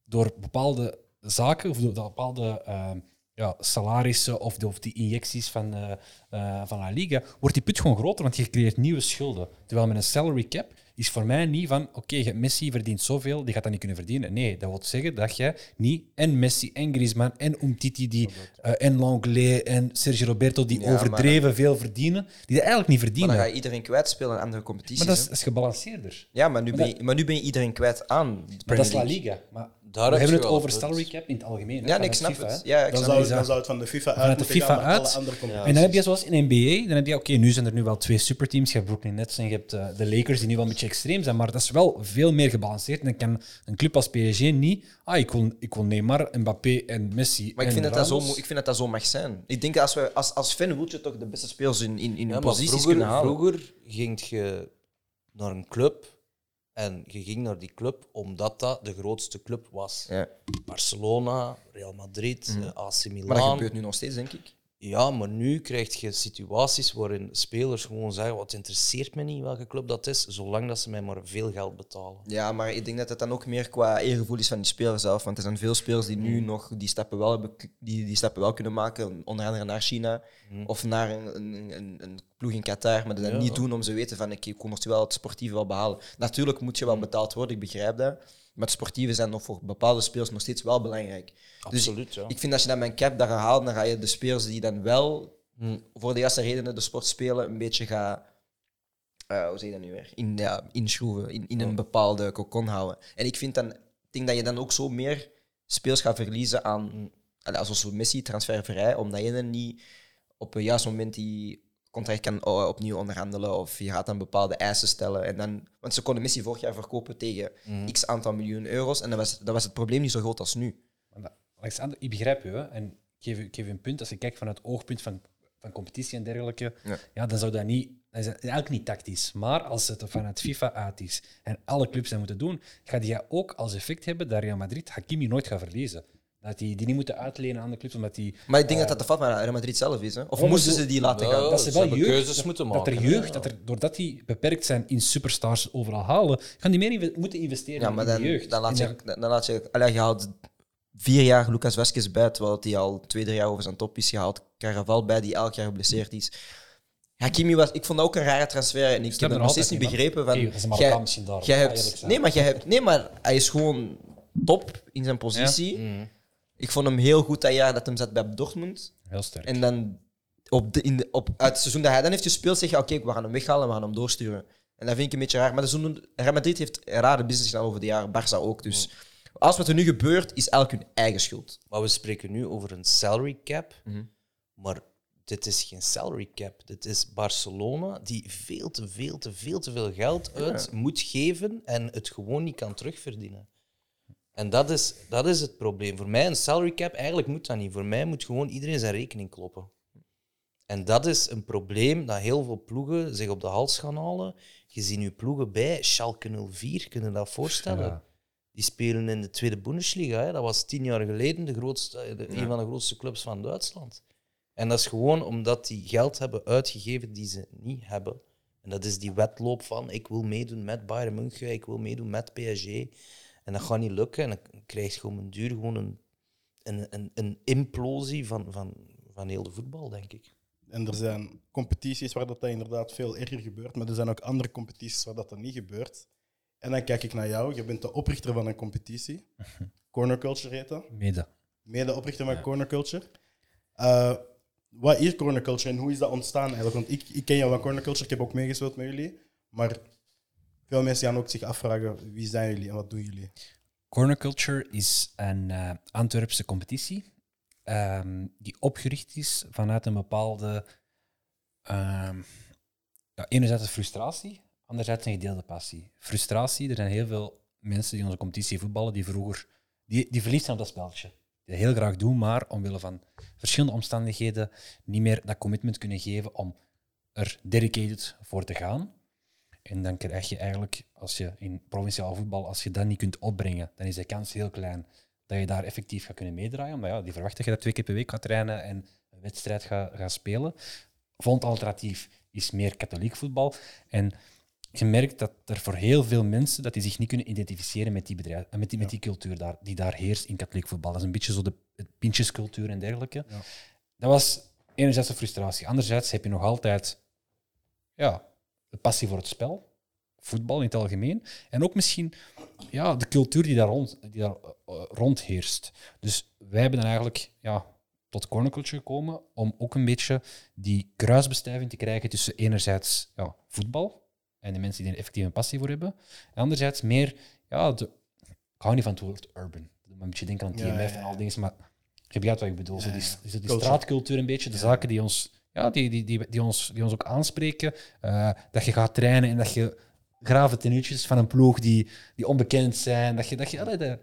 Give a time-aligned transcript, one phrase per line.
[0.04, 2.90] door bepaalde zaken, of door bepaalde eh,
[3.36, 5.74] ja, salarissen of, de, of die injecties van,
[6.30, 9.48] eh, van La Liga, wordt die put gewoon groter, want je creëert nieuwe schulden.
[9.66, 13.44] Terwijl met een salary cap is voor mij niet van, oké, je- Messi verdient zoveel,
[13.44, 14.32] die gaat dat niet kunnen verdienen.
[14.32, 18.28] Nee, dat wil zeggen dat je niet en Messi en Griezmann en Umtiti die,
[18.62, 22.88] eh, en Langlais en Sergio Roberto die Ja, maar- overdreven veel verdienen, die dat eigenlijk
[22.88, 23.34] niet Maar verdienen.
[23.34, 24.98] dan ga je iedereen kwijtspelen aan andere competities.
[24.98, 25.28] Maar dat is, hè.
[25.28, 26.28] dat is gebalanceerder.
[26.32, 28.76] Ja, maar nu, Maar ben je, maar nu ben je iedereen kwijt aan de Maar
[28.76, 29.22] dat is La League.
[29.22, 29.38] Liga.
[29.52, 31.86] Maar Daar we heb hebben het over salary cap in het algemeen.
[31.86, 32.60] Ja, nee, ik snap FIFA, het.
[32.64, 33.28] Ja, ik Dan snap zou, het.
[33.28, 35.08] dan zou het van de FIFA Vanuit uit de moeten FIFA gaan naar alle
[35.54, 35.66] uit.
[35.66, 37.82] En dan heb je zoals in NBA, dan heb je, oké, nu zijn er nu
[37.82, 38.70] wel twee superteams.
[38.72, 40.86] Je hebt Brooklyn Nets en je hebt eh, de Lakers, die nu wel een beetje
[40.86, 43.00] extreem zijn, maar dat is wel veel meer gebalanceerd.
[43.00, 46.82] En dan kan een club als PSG niet, ah, ik wil, ik wil Neymar, Mbappé
[46.86, 49.44] en Messi Maar ik vind, dat dat zo, ik vind dat dat zo mag zijn.
[49.46, 52.16] Ik denk als, we, als, als fan wil je toch de beste spelers in, in,
[52.16, 53.34] in hun Ja, posities vroeger, kunnen halen.
[53.36, 54.68] vroeger ging je
[55.32, 56.15] naar een club
[56.76, 60.06] en je ging naar die club omdat dat de grootste club was.
[60.08, 60.28] Ja.
[60.64, 63.26] Barcelona, Real Madrid, eh, AC Milan.
[63.26, 64.54] Maar dat gebeurt nu nog steeds, denk ik.
[64.78, 69.66] Ja, maar nu krijg je situaties waarin spelers gewoon zeggen: Wat interesseert me niet welke
[69.66, 72.20] club dat is, zolang dat ze mij maar veel geld betalen.
[72.24, 74.98] Ja, maar ik denk dat het dan ook meer qua eergevoel is van die speler
[75.00, 75.24] zelf.
[75.24, 78.40] Want er zijn veel spelers die nu nog die stappen wel, hebben, die, die stappen
[78.42, 79.22] wel kunnen maken.
[79.24, 80.22] Onder andere naar China
[80.66, 83.06] of naar een, een, een, een ploeg in Qatar.
[83.06, 83.36] Maar dat Ja.
[83.38, 85.98] niet doen om ze weten van ik kon nog wel het sportieve wel behalen.
[86.18, 88.18] Natuurlijk moet je wel betaald worden, ik begrijp dat.
[88.56, 91.32] Maar het sportieve zijn nog voor bepaalde spelers nog steeds wel belangrijk.
[91.70, 92.24] Dus Absoluut, ja.
[92.28, 94.60] Ik vind als je dan mijn cap daar haalt, dan ga je de spelers die
[94.60, 95.78] dan wel Hm.
[95.94, 98.22] voor de juiste redenen de sport spelen, een beetje gaan.
[99.26, 100.10] eh, hoe zeg je dat nu weer?
[100.14, 102.98] In, ja, inschroeven, in, in een bepaalde cocon houden.
[103.14, 103.78] En ik vind dan, ik
[104.10, 105.30] denk dat je dan ook zo meer
[105.66, 107.10] spelers gaat verliezen aan,
[107.42, 109.82] allee, zoals Messi, transfervrij, omdat je dan niet
[110.36, 111.65] op een juist moment die
[111.96, 115.24] contract kan eh, opnieuw onderhandelen of je gaat dan bepaalde eisen stellen.
[115.24, 117.50] En dan, want ze konden Messi vorig jaar verkopen tegen
[117.92, 120.54] x aantal miljoen euro's en dan was, dan was het probleem niet zo groot als
[120.54, 120.80] nu.
[121.12, 122.48] Maar dat- Alexander, ik begrijp je.
[122.50, 122.62] Hè?
[122.68, 124.00] En ik geef, ik geef een punt.
[124.00, 125.22] Als je kijkt vanuit het oogpunt van,
[125.60, 126.98] van competitie en dergelijke, Ja.
[127.14, 127.26] ja.
[127.26, 127.90] dan zou dat niet...
[128.10, 129.32] Dat is eigenlijk niet tactisch.
[129.32, 133.30] Maar als het vanuit FIFA uit is en alle clubs dat moeten doen, gaat die
[133.30, 136.04] ook als effect hebben dat Real Madrid Hakimi nooit gaat verliezen.
[136.46, 138.34] Dat die, die niet moeten uitlenen aan de clubs, omdat die...
[138.46, 140.14] Maar ik denk dat dat de fout van Real Madrid zelf is.
[140.14, 140.22] Hè?
[140.28, 141.50] Of Oh, moesten maar ze die laten Ja, gaan?
[141.50, 143.32] dat ze wel jeugd, keuzes dat, moeten dat er maken, jeugd, ja.
[143.32, 147.38] dat er, doordat die beperkt zijn in superstars overal halen, gaan die meer inve- moeten
[147.40, 148.50] investeren Ja, maar in dan, de jeugd.
[148.50, 149.68] dan, laat je, dan dan laat je...
[149.72, 150.28] Allee, je haalt
[150.96, 154.10] vier jaar Lucas Vazquez bij, terwijl hij al twee, drie jaar over zijn top is.
[154.10, 156.32] Je haalt Caraval bij, die elk jaar geblesseerd is.
[157.16, 157.70] Hakimi was...
[157.70, 158.84] Ik vond dat ook een rare transfer.
[158.84, 160.24] En ik snap heb het nog steeds niet begrepen.
[160.24, 163.34] Van, Hey, dat is een jij- jij hebt, nee, maar jij hebt, nee, maar hij
[163.34, 163.96] is gewoon
[164.44, 165.78] top in zijn positie.
[165.78, 166.04] Mhm.
[166.56, 168.94] Ik vond hem heel goed dat jaar dat hem zat bij Dortmund.
[169.08, 169.44] Heel sterk.
[169.44, 169.98] En dan
[170.48, 172.78] op de, in de, op, uit het seizoen dat hij dan heeft gespeeld, zeg je:
[172.78, 174.44] Oké, we gaan hem weghalen en we gaan hem doorsturen.
[174.76, 175.54] En dat vind ik een beetje raar.
[175.54, 178.62] Maar de seizoen, Real Madrid heeft een rare business gedaan over de jaren, Barça ook.
[178.62, 178.90] Dus
[179.32, 181.58] alles wat er nu gebeurt, is elk hun eigen schuld.
[181.68, 183.74] Maar we spreken nu over een salary cap.
[183.84, 184.04] Mhm.
[184.54, 184.80] Maar
[185.24, 186.66] dit is geen salary cap.
[186.66, 191.62] Dit is Barcelona die veel te veel, te veel, te veel geld uit moet geven
[191.64, 193.48] en het gewoon niet kan terugverdienen.
[194.36, 195.96] En dat is, dat is het probleem.
[195.96, 197.72] Voor mij een salary cap, eigenlijk moet dat niet.
[197.72, 199.70] Voor mij moet gewoon iedereen zijn rekening kloppen.
[200.66, 204.34] En dat is een probleem dat heel veel ploegen zich op de hals gaan halen.
[204.66, 207.86] Je ziet nu ploegen bij Schalke 04, kunnen je dat voorstellen?
[207.86, 208.02] Ja.
[208.52, 210.20] Die spelen in de tweede Bundesliga.
[210.20, 210.32] Hè.
[210.32, 214.04] Dat was tien jaar geleden de grootste, de, een van de grootste clubs van Duitsland.
[214.54, 218.20] En dat is gewoon omdat die geld hebben uitgegeven die ze niet hebben.
[218.62, 222.10] En dat is die wedloop van ik wil meedoen met Bayern München, ik wil meedoen
[222.10, 222.66] met PSG.
[223.46, 224.24] En dat gaat niet lukken.
[224.24, 226.00] En dan krijg je gewoon een duur gewoon een,
[226.62, 228.74] een, een, een implosie van, van,
[229.12, 230.34] van heel de voetbal, denk ik.
[230.68, 234.20] En er zijn competities waar dat, dat inderdaad veel erger gebeurt, maar er zijn ook
[234.20, 236.08] andere competities waar dat, dat niet gebeurt.
[236.58, 239.26] En dan kijk ik naar jou, je bent de oprichter van een competitie.
[239.90, 240.90] Corner Culture heet dat.
[240.90, 241.26] Mede.
[241.62, 243.04] Mede-oprichter van Corner Culture.
[243.72, 244.16] Eh,
[244.68, 246.74] wat is Corner Culture en hoe is dat ontstaan eigenlijk?
[246.74, 249.18] Want ik, ik ken jou van Corner Culture, ik heb ook meegespeeld met jullie.
[249.48, 249.80] Maar
[250.68, 253.32] veel mensen gaan ook zich afvragen, wie zijn jullie en wat doen jullie?
[253.88, 257.12] Corner Culture is een eh, Antwerpse competitie
[257.62, 260.64] ehm, die opgericht is vanuit een bepaalde,
[261.62, 262.22] ehm,
[263.14, 265.90] ja, enerzijds frustratie, anderzijds een gedeelde passie.
[265.98, 269.46] Frustratie, er zijn heel veel mensen die onze competitie voetballen die vroeger,
[269.84, 271.08] die, die verliefd zijn op dat spelletje.
[271.08, 273.02] Die dat heel graag doen, maar omwille van
[273.36, 274.50] verschillende omstandigheden
[274.84, 276.56] niet meer dat commitment kunnen geven om
[277.12, 278.94] er dedicated voor te gaan.
[279.68, 283.18] En dan krijg je eigenlijk, als je in provinciaal voetbal, als je dat niet kunt
[283.18, 284.86] opbrengen, dan is de kans heel klein
[285.26, 286.74] dat je daar effectief gaat kunnen meedraaien.
[286.74, 289.20] Omdat ja, die verwachten dat je dat twee keer per week gaat trainen en een
[289.20, 290.54] wedstrijd gaat, gaat spelen.
[291.16, 293.54] Volgend alternatief is meer katholiek voetbal.
[293.88, 294.12] En
[294.70, 298.06] je merkt dat er voor heel veel mensen dat die zich niet kunnen identificeren met
[298.06, 300.92] die, bedrijf, met die, met die cultuur daar, die daar heerst in katholiek voetbal.
[300.92, 303.24] Dat is een beetje zo de het pintjescultuur en dergelijke.
[303.28, 303.40] Ja.
[303.96, 304.40] Dat was
[304.74, 305.68] enerzijds een frustratie.
[305.68, 307.00] Anderzijds heb je nog altijd
[307.94, 308.25] ja,
[308.68, 309.74] de passie voor het spel,
[310.18, 311.22] voetbal in het algemeen.
[311.50, 312.12] En ook misschien
[312.70, 315.72] ja, de cultuur die daar, rond, die daar eh, eh, rondheerst.
[316.00, 317.66] Dus wij hebben dan eigenlijk ja,
[318.08, 320.22] tot Corner Culture gekomen om ook een beetje
[320.54, 324.04] die kruisbestuiving te krijgen tussen enerzijds ja, voetbal
[324.46, 325.94] en de mensen die er effectief een passie voor hebben,
[326.34, 327.14] en anderzijds meer,
[327.48, 327.90] ja, de,
[328.28, 329.68] ik hou niet van het woord urban.
[329.82, 330.88] me een beetje denken aan TMF ja, ja.
[330.88, 331.54] en al dingen, maar
[332.08, 332.80] je begrijpt wat ik bedoel.
[332.80, 336.26] Zo die, zo die straatcultuur een beetje, de zaken die ons, ja, die, die, die,
[336.30, 337.72] die, ons, die ons ook aanspreken.
[338.00, 339.78] Eh, dat je gaat trainen en dat je
[340.22, 343.98] grave tenuutjes van een ploeg die, die onbekend zijn, dat je, dat je, allee,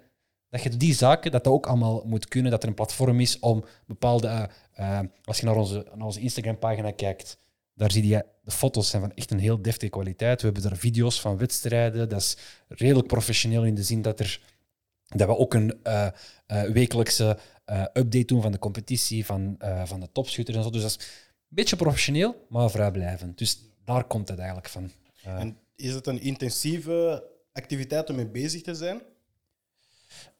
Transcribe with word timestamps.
dat 0.49 0.63
je 0.63 0.77
die 0.77 0.93
zaken, 0.93 1.31
dat 1.31 1.43
dat 1.43 1.53
ook 1.53 1.67
allemaal 1.67 2.03
moet 2.05 2.27
kunnen, 2.27 2.51
dat 2.51 2.63
er 2.63 2.69
een 2.69 2.75
platform 2.75 3.19
is 3.19 3.39
om 3.39 3.63
bepaalde, 3.87 4.27
eh, 4.27 4.99
eh, 4.99 5.05
als 5.23 5.39
je 5.39 5.45
naar 5.45 5.55
onze, 5.55 5.85
naar 5.95 6.05
onze 6.05 6.19
Instagram-pagina 6.19 6.91
kijkt, 6.91 7.37
daar 7.73 7.91
zie 7.91 8.07
je 8.07 8.25
de 8.41 8.51
foto's 8.51 8.89
zijn 8.89 9.01
van 9.01 9.13
echt 9.13 9.31
een 9.31 9.39
heel 9.39 9.61
deftige 9.61 9.91
kwaliteit. 9.91 10.41
We 10.41 10.45
hebben 10.45 10.69
daar 10.69 10.77
video's 10.77 11.21
van 11.21 11.37
wedstrijden. 11.37 12.09
Dat 12.09 12.21
is 12.21 12.37
redelijk 12.67 13.07
professioneel 13.07 13.65
in 13.65 13.75
de 13.75 13.83
zin 13.83 14.01
dat, 14.01 14.19
er, 14.19 14.41
dat 15.07 15.27
we 15.27 15.37
ook 15.37 15.53
een 15.53 15.79
eh, 15.83 16.07
wekelijkse 16.71 17.37
update 17.93 18.25
doen 18.25 18.41
van 18.41 18.51
de 18.51 18.59
competitie, 18.59 19.25
van, 19.25 19.55
van 19.83 19.99
de 19.99 20.11
topschutters 20.11 20.57
en 20.57 20.63
zo. 20.63 20.69
Dus 20.69 20.81
dat 20.81 20.91
is 20.91 21.31
beetje 21.53 21.75
professioneel, 21.75 22.45
maar 22.49 22.69
vrijblijvend. 22.71 23.37
Dus 23.37 23.59
daar 23.85 24.03
komt 24.03 24.27
het 24.27 24.37
eigenlijk 24.37 24.69
van. 24.69 24.91
Eh, 25.23 25.39
En 25.39 25.57
is 25.75 25.93
het 25.93 26.07
een 26.07 26.21
intensieve 26.21 27.23
activiteit 27.51 28.09
om 28.09 28.15
mee 28.15 28.27
bezig 28.27 28.61
te 28.61 28.75
zijn? 28.75 29.01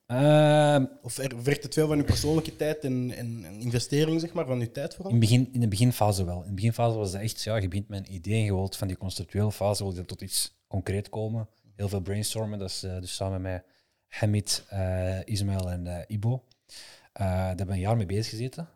ehm, 0.06 0.86
Of 1.02 1.18
er- 1.18 1.32
vergt 1.44 1.64
het 1.64 1.74
veel 1.74 1.88
van 1.88 1.98
je 1.98 2.04
persoonlijke 2.04 2.56
tijd 2.56 2.84
en, 2.84 3.12
en, 3.16 3.42
en 3.46 3.60
investering, 3.60 4.20
zeg 4.22 4.34
maar, 4.34 4.46
van 4.46 4.60
je 4.60 4.72
tijd 4.72 4.96
vooral? 4.96 5.14
In, 5.14 5.20
begin, 5.20 5.50
in 5.54 5.60
de 5.60 5.68
beginfase 5.68 6.26
wel. 6.26 6.42
In 6.42 6.48
de 6.50 6.54
beginfase 6.56 6.98
was 6.98 7.12
dat 7.12 7.22
echt, 7.22 7.42
ja, 7.44 7.56
je 7.56 7.68
begint 7.68 7.88
met 7.88 8.08
een 8.08 8.14
idee 8.14 8.34
en 8.40 8.44
je 8.44 8.54
wilt 8.54 8.76
van 8.78 8.88
die 8.88 8.98
conceptuele 8.98 9.52
fase 9.52 9.84
wil 9.84 9.94
je 9.96 10.06
tot 10.06 10.22
iets 10.22 10.56
concreet 10.68 11.10
komen. 11.10 11.48
Heel 11.76 11.90
veel 11.90 12.02
brainstormen, 12.02 12.60
dat 12.60 12.70
is 12.70 12.84
eh, 12.84 13.00
dus 13.00 13.16
samen 13.16 13.42
met 13.42 13.64
Hamid, 14.08 14.64
eh, 14.70 15.26
Ismail 15.26 15.72
en 15.72 16.06
Ibo. 16.08 16.44
Daar 17.14 17.48
hebben 17.48 17.68
we 17.68 17.74
een 17.74 17.80
jaar 17.80 17.98
mee 17.98 18.06
bezig 18.06 18.30
gezeten. 18.30 18.68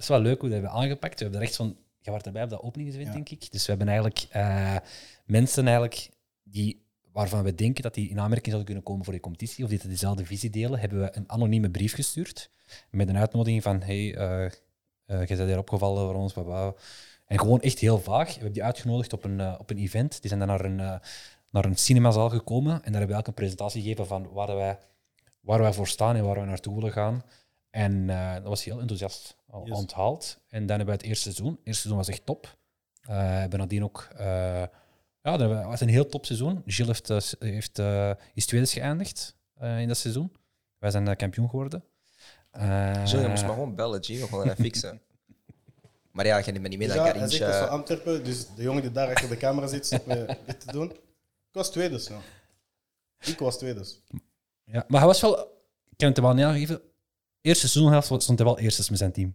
Is 0.00 0.08
wel 0.08 0.20
leuk 0.20 0.40
hoe 0.40 0.48
dat 0.48 0.58
hebben 0.60 0.76
we 0.76 0.82
aangepakt. 0.82 1.18
We 1.18 1.22
hebben 1.22 1.40
er 1.40 1.46
echt 1.46 1.56
van, 1.56 1.76
je 2.00 2.10
was 2.10 2.22
erbij 2.22 2.42
op 2.42 2.50
dat 2.50 2.62
openingsevent, 2.62 3.06
Ja. 3.08 3.12
denk 3.14 3.28
ik. 3.28 3.52
Dus 3.52 3.62
we 3.62 3.68
hebben 3.68 3.88
eigenlijk 3.88 4.26
eh, 4.30 4.76
mensen 5.24 5.64
eigenlijk 5.64 6.10
die, 6.42 6.82
waarvan 7.12 7.42
we 7.42 7.54
denken 7.54 7.82
dat 7.82 7.94
die 7.94 8.08
in 8.08 8.18
aanmerking 8.20 8.46
zouden 8.46 8.64
kunnen 8.64 8.82
komen 8.82 9.04
voor 9.04 9.12
die 9.12 9.22
competitie, 9.22 9.64
of 9.64 9.70
die 9.70 9.80
dezelfde 9.88 10.24
visie 10.24 10.50
delen, 10.50 10.80
hebben 10.80 11.00
we 11.00 11.16
een 11.16 11.30
anonieme 11.30 11.70
brief 11.70 11.94
gestuurd 11.94 12.50
met 12.90 13.08
een 13.08 13.16
uitnodiging 13.16 13.62
van 13.62 13.82
hey, 13.82 14.14
eh, 14.16 14.50
je 15.06 15.26
bent 15.36 15.38
hier 15.38 15.58
opgevallen 15.58 16.06
voor 16.06 16.14
ons, 16.14 16.32
baba. 16.32 16.74
En 17.26 17.38
gewoon 17.38 17.60
echt 17.60 17.78
heel 17.78 17.98
vaag. 17.98 18.26
We 18.26 18.32
hebben 18.32 18.52
die 18.52 18.64
uitgenodigd 18.64 19.12
op 19.12 19.24
een, 19.24 19.58
op 19.58 19.70
een 19.70 19.78
event. 19.78 20.20
Die 20.20 20.28
zijn 20.28 20.38
dan 20.40 20.48
naar 20.48 20.64
een, 20.64 21.00
naar 21.50 21.64
een 21.64 21.76
cinemazaal 21.76 22.30
gekomen 22.30 22.72
en 22.72 22.92
daar 22.92 23.00
hebben 23.00 23.08
we 23.08 23.22
ook 23.22 23.26
een 23.26 23.34
presentatie 23.34 23.82
gegeven 23.82 24.06
van 24.06 24.32
waar 24.32 24.56
wij, 24.56 24.78
waar 25.40 25.60
wij 25.60 25.72
voor 25.72 25.88
staan 25.88 26.16
en 26.16 26.24
waar 26.24 26.40
we 26.40 26.46
naartoe 26.46 26.74
willen 26.74 26.92
gaan. 26.92 27.22
En 27.70 28.06
dat 28.34 28.42
was 28.42 28.64
heel 28.64 28.80
enthousiast 28.80 29.36
al 29.50 29.66
Yes. 29.66 29.76
onthaald. 29.76 30.38
En 30.48 30.66
dan 30.66 30.76
hebben 30.76 30.86
we 30.86 30.92
het 31.00 31.02
eerste 31.02 31.22
seizoen. 31.32 31.50
Het 31.56 31.58
eerste 31.66 31.80
seizoen 31.82 31.96
was 32.06 32.08
echt 32.08 32.26
top. 32.26 32.56
Eh, 33.02 33.08
we 33.16 33.22
hebben 33.22 33.58
nadien 33.58 33.84
ook... 33.84 34.08
eh, 34.16 34.26
ja, 35.22 35.36
dat 35.36 35.64
was 35.64 35.80
een 35.80 35.88
heel 35.88 36.06
top 36.06 36.26
seizoen. 36.26 36.62
Gilles 36.66 37.00
heeft, 37.06 37.34
eh, 37.40 37.48
heeft, 37.50 37.78
eh, 37.78 38.10
is 38.34 38.46
tweede 38.46 38.66
geëindigd 38.66 39.36
eh, 39.54 39.80
in 39.80 39.88
dat 39.88 39.96
seizoen. 39.96 40.32
Wij 40.78 40.90
zijn 40.90 41.16
kampioen 41.16 41.48
geworden. 41.50 41.84
Eh, 42.50 43.04
Zo, 43.06 43.20
je 43.20 43.28
moest 43.28 43.42
maar 43.42 43.52
gewoon 43.52 43.74
bellen, 43.74 44.02
G. 44.04 44.06
We 44.08 44.26
gaan 44.26 44.46
dat 44.46 44.56
fixen. 44.56 45.00
Maar 46.10 46.26
ja, 46.26 46.38
je 46.38 46.44
neemt 46.44 46.60
me 46.62 46.68
niet 46.68 46.78
mee 46.78 46.88
Ja, 46.88 46.94
naar 46.94 47.14
hij 47.16 47.28
zegt 47.28 47.52
dat 47.52 47.56
van. 47.60 47.68
Antwerpen, 47.68 48.24
dus 48.24 48.46
de 48.54 48.62
jongen 48.62 48.82
die 48.82 48.90
daar 48.92 49.08
achter 49.08 49.28
de 49.28 49.36
camera 49.36 49.66
zit, 49.66 49.86
zit 49.86 50.06
me 50.06 50.36
dit 50.46 50.60
te 50.60 50.72
doen. 50.72 50.90
Ik 50.90 50.98
was 51.52 51.70
tweede, 51.70 51.98
snel. 51.98 52.20
Ik 53.20 53.38
was 53.38 53.58
tweede. 53.58 53.84
Ja, 54.64 54.84
maar 54.88 54.98
hij 54.98 55.06
was 55.08 55.20
wel... 55.20 55.38
Ik 55.88 55.96
kan 55.96 56.08
het 56.08 56.16
hem 56.16 56.24
wel 56.26 56.34
niet 56.34 56.44
aangeven. 56.44 56.80
Eerste 57.40 57.68
seizoen 57.68 58.02
stond 58.02 58.38
hij 58.38 58.46
wel 58.48 58.58
eerst 58.58 58.90
met 58.90 58.98
zijn 58.98 59.12
team. 59.12 59.34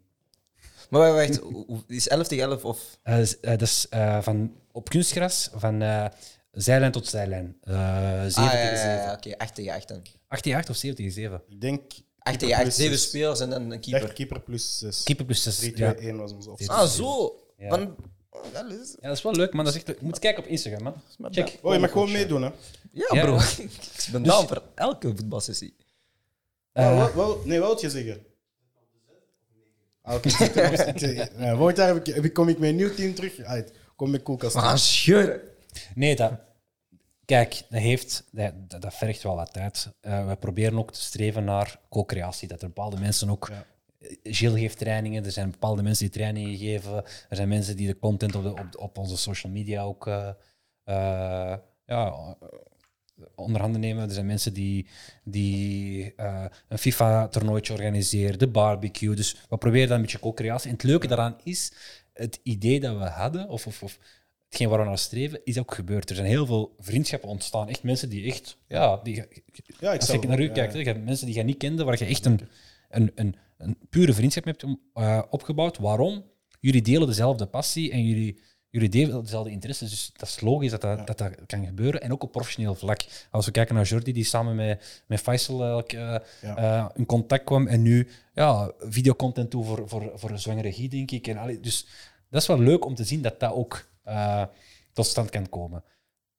Maar 0.90 1.14
wacht, 1.14 1.40
is 1.88 2.08
11 2.08 2.28
tegen 2.28 2.44
11 2.44 2.66
of... 2.66 3.00
Eh, 3.04 3.16
dus, 3.16 3.40
eh, 3.40 3.50
dat 3.52 3.62
is 3.62 3.86
eh, 3.90 4.22
van, 4.22 4.56
op 4.72 4.90
kunstgras 4.90 5.50
van 5.54 5.82
eh, 5.82 6.06
zijlijn 6.52 6.92
tot 6.92 7.08
zijlijn. 7.08 7.58
Eh 7.62 7.74
7 7.74 7.82
Ah, 7.82 8.32
ja, 8.34 8.50
tegen 8.50 8.70
ja, 8.70 8.76
7. 8.76 8.92
ja, 8.96 9.14
oké, 9.14 9.38
8 9.38 9.56
tegen 9.56 9.74
8 9.74 9.88
dan. 9.88 10.02
8 10.28 10.44
tegen 10.44 10.58
8 10.60 10.70
of 10.70 10.76
7 10.76 10.96
tegen 10.98 11.12
7? 11.12 11.42
Ik 11.50 11.62
denk... 11.62 11.82
8 11.82 11.92
keeper 12.38 12.40
tegen 12.40 12.54
8, 12.56 12.64
plus 12.64 12.76
7 12.76 12.98
zes. 12.98 13.08
spelers 13.08 13.40
en 13.40 13.50
dan 13.50 13.72
een 13.72 13.80
keeper. 13.80 14.14
keeper 14.14 14.40
plus 14.42 14.78
6. 14.78 15.04
Keeper 15.04 15.26
plus 15.26 15.44
6. 15.44 15.56
3, 15.58 15.72
2, 15.74 15.88
Ja. 15.88 15.96
1 15.96 16.18
was 16.18 16.32
ons 16.32 16.48
opzet. 16.48 16.68
Ah, 16.70 16.88
zo. 16.88 17.40
Ja. 17.58 17.70
Van... 17.70 17.96
Dat 18.54 18.72
is- 18.72 18.96
ja, 19.02 19.08
dat 19.08 19.18
is 19.18 19.24
wel 19.24 19.34
leuk, 19.34 19.54
man. 19.54 19.66
Dat 19.66 19.74
is 19.74 19.80
echt 19.80 19.88
leuk. 19.90 20.00
Je 20.00 20.06
moet 20.06 20.20
kijken 20.20 20.44
op 20.44 20.50
Instagram, 20.50 20.84
man. 20.84 21.34
Check. 21.34 21.60
Oh, 21.62 21.74
je 21.74 21.80
mag 21.80 21.92
gewoon 21.92 22.12
meedoen, 22.12 22.42
hè? 22.42 22.50
Ja, 22.92 23.10
Ja. 23.14 23.22
bro. 23.22 23.36
Ik 24.06 24.08
ben 24.12 24.24
down 24.24 24.48
voor 24.48 24.64
elke 24.76 25.08
voetbalsessie. 25.16 25.76
Eh, 26.76 26.98
wat, 26.98 27.14
wat, 27.14 27.46
nee, 27.46 27.60
wat 27.60 27.82
wil 27.82 27.92
je 27.92 27.98
zeggen? 27.98 28.26
Ah, 30.02 30.16
oké. 30.16 30.30
eh, 30.30 31.56
Volgend 31.58 31.78
jaar 31.78 31.88
heb 31.88 32.08
ik, 32.08 32.16
heb 32.16 32.24
ik, 32.24 32.34
kom 32.34 32.50
ik 32.50 32.58
met 32.60 32.70
een 32.70 32.76
nieuw 32.76 32.94
team 32.94 33.14
terug. 33.14 33.40
Uit, 33.40 33.74
kom 33.96 34.10
met 34.10 34.24
koelkast. 34.24 34.54
We 34.54 34.60
gaan 34.60 34.78
scheuren. 34.78 35.42
Nee, 35.96 36.16
dat... 36.16 36.32
Kijk, 37.26 37.64
dat, 37.70 37.82
heeft, 37.82 38.24
dat, 38.32 38.54
dat 38.68 38.94
vergt 38.94 39.24
wel 39.24 39.36
wat 39.36 39.54
tijd. 39.54 39.90
Eh, 40.02 40.28
we 40.28 40.36
proberen 40.36 40.78
ook 40.78 40.92
te 40.92 41.02
streven 41.02 41.44
naar 41.44 41.80
co-creatie. 41.90 42.48
Dat 42.48 42.62
er 42.62 42.68
bepaalde 42.68 43.00
mensen 43.00 43.30
ook... 43.30 43.48
Ja. 43.52 43.66
Gilles 44.24 44.60
geeft 44.60 44.78
trainingen, 44.78 45.26
er 45.26 45.32
zijn 45.32 45.52
bepaalde 45.52 45.84
mensen 45.84 46.06
die 46.06 46.14
trainingen 46.14 46.58
geven. 46.58 46.96
Er 47.30 47.36
zijn 47.36 47.48
mensen 47.48 47.76
die 47.78 47.88
de 47.88 48.00
content 48.00 48.36
op, 48.36 48.44
de, 48.44 48.50
op, 48.50 48.68
op 48.78 48.98
onze 48.98 49.18
social 49.18 49.52
media 49.52 49.82
ook 49.84 50.08
eh, 50.08 50.28
eh, 50.84 51.58
ja, 51.86 52.36
eh, 53.18 53.24
onder 53.36 53.62
handen 53.62 53.82
nemen. 53.82 54.04
Er 54.04 54.14
zijn 54.14 54.26
mensen 54.26 54.54
die, 54.54 54.88
die 55.24 56.14
eh, 56.16 56.46
een 56.68 56.78
FIFA-toernooitje 56.78 57.74
organiseren, 57.74 58.40
de 58.40 58.48
barbecue. 58.48 59.16
Dus 59.16 59.38
we 59.50 59.58
proberen 59.58 59.88
dat 59.88 59.96
een 59.98 60.04
beetje 60.04 60.20
co-creatie. 60.20 60.70
En 60.70 60.76
het 60.76 60.84
leuke 60.84 61.08
daaraan 61.08 61.38
is, 61.44 61.74
het 62.14 62.40
idee 62.44 62.80
dat 62.80 62.98
we 62.98 63.04
hadden, 63.04 63.50
of, 63.50 63.68
of, 63.68 63.84
of 63.84 64.00
hetgeen 64.48 64.70
waar 64.70 64.80
we 64.80 64.86
naar 64.86 64.98
streven, 64.98 65.42
is 65.44 65.60
ook 65.60 65.74
gebeurd. 65.74 66.10
Er 66.10 66.16
zijn 66.16 66.28
heel 66.28 66.46
veel 66.46 66.76
vriendschappen 66.80 67.30
ontstaan. 67.30 67.70
Echt 67.70 67.84
mensen 67.84 68.10
die 68.10 68.26
echt... 68.26 68.58
Ja, 68.68 69.00
die, 69.04 69.16
Ja, 69.80 69.94
ik 69.94 70.00
als 70.00 70.12
je 70.12 70.28
naar 70.28 70.40
u 70.40 70.50
ja, 70.54 70.64
ja. 70.64 70.84
hebt 70.84 71.06
mensen 71.06 71.26
die 71.26 71.36
je 71.36 71.44
niet 71.44 71.58
kende, 71.58 71.84
waar 71.84 71.98
je 72.00 72.06
echt 72.06 72.26
een, 72.26 72.40
een, 72.90 73.12
een, 73.16 73.36
een 73.58 73.78
pure 73.90 74.14
vriendschap 74.14 74.46
hebt 74.46 74.66
eh, 74.94 75.22
opgebouwd. 75.30 75.78
Waarom? 75.78 76.24
Jullie 76.60 76.82
delen 76.82 77.08
dezelfde 77.08 77.46
passie 77.46 77.92
en 77.92 78.06
jullie, 78.06 78.40
jullie 78.76 78.90
delen 78.90 79.24
dezelfde 79.24 79.52
interesses. 79.52 79.90
Dus 79.90 80.12
dat 80.18 80.28
is 80.30 80.40
logisch 80.42 80.72
dat 80.72 80.82
dat, 80.82 81.08
dat, 81.08 81.18
dat 81.18 81.32
kan 81.46 81.66
gebeuren. 81.66 82.02
En 82.02 82.12
ook 82.12 82.24
op 82.24 82.32
professioneel 82.32 82.76
vlak. 82.76 83.06
Als 83.32 83.46
we 83.46 83.52
kijken 83.52 83.76
naar 83.76 83.86
Jordi, 83.86 84.12
die 84.14 84.24
samen 84.24 84.56
met, 84.56 85.04
met 85.08 85.20
Faisal 85.20 85.84
Ja. 85.88 86.22
eh, 86.42 86.86
in 86.96 87.06
contact 87.06 87.44
kwam 87.44 87.68
en 87.68 87.82
nu 87.82 88.08
ja, 88.34 88.72
videocontent 88.80 89.50
toe 89.50 89.64
voor, 89.66 89.90
voor, 89.90 90.12
voor 90.16 90.30
een 90.30 90.40
zwangere 90.40 90.68
regie, 90.68 90.90
denk 90.90 91.12
ik. 91.12 91.28
En, 91.28 91.38
allee, 91.38 91.60
dus 91.60 91.88
dat 92.30 92.42
is 92.42 92.48
wel 92.48 92.60
leuk 92.60 92.86
om 92.86 92.96
te 92.96 93.04
zien 93.04 93.22
dat 93.22 93.40
dat 93.40 93.54
ook 93.54 93.88
tot 94.94 95.06
stand 95.06 95.30
kan 95.30 95.50
komen. 95.50 95.84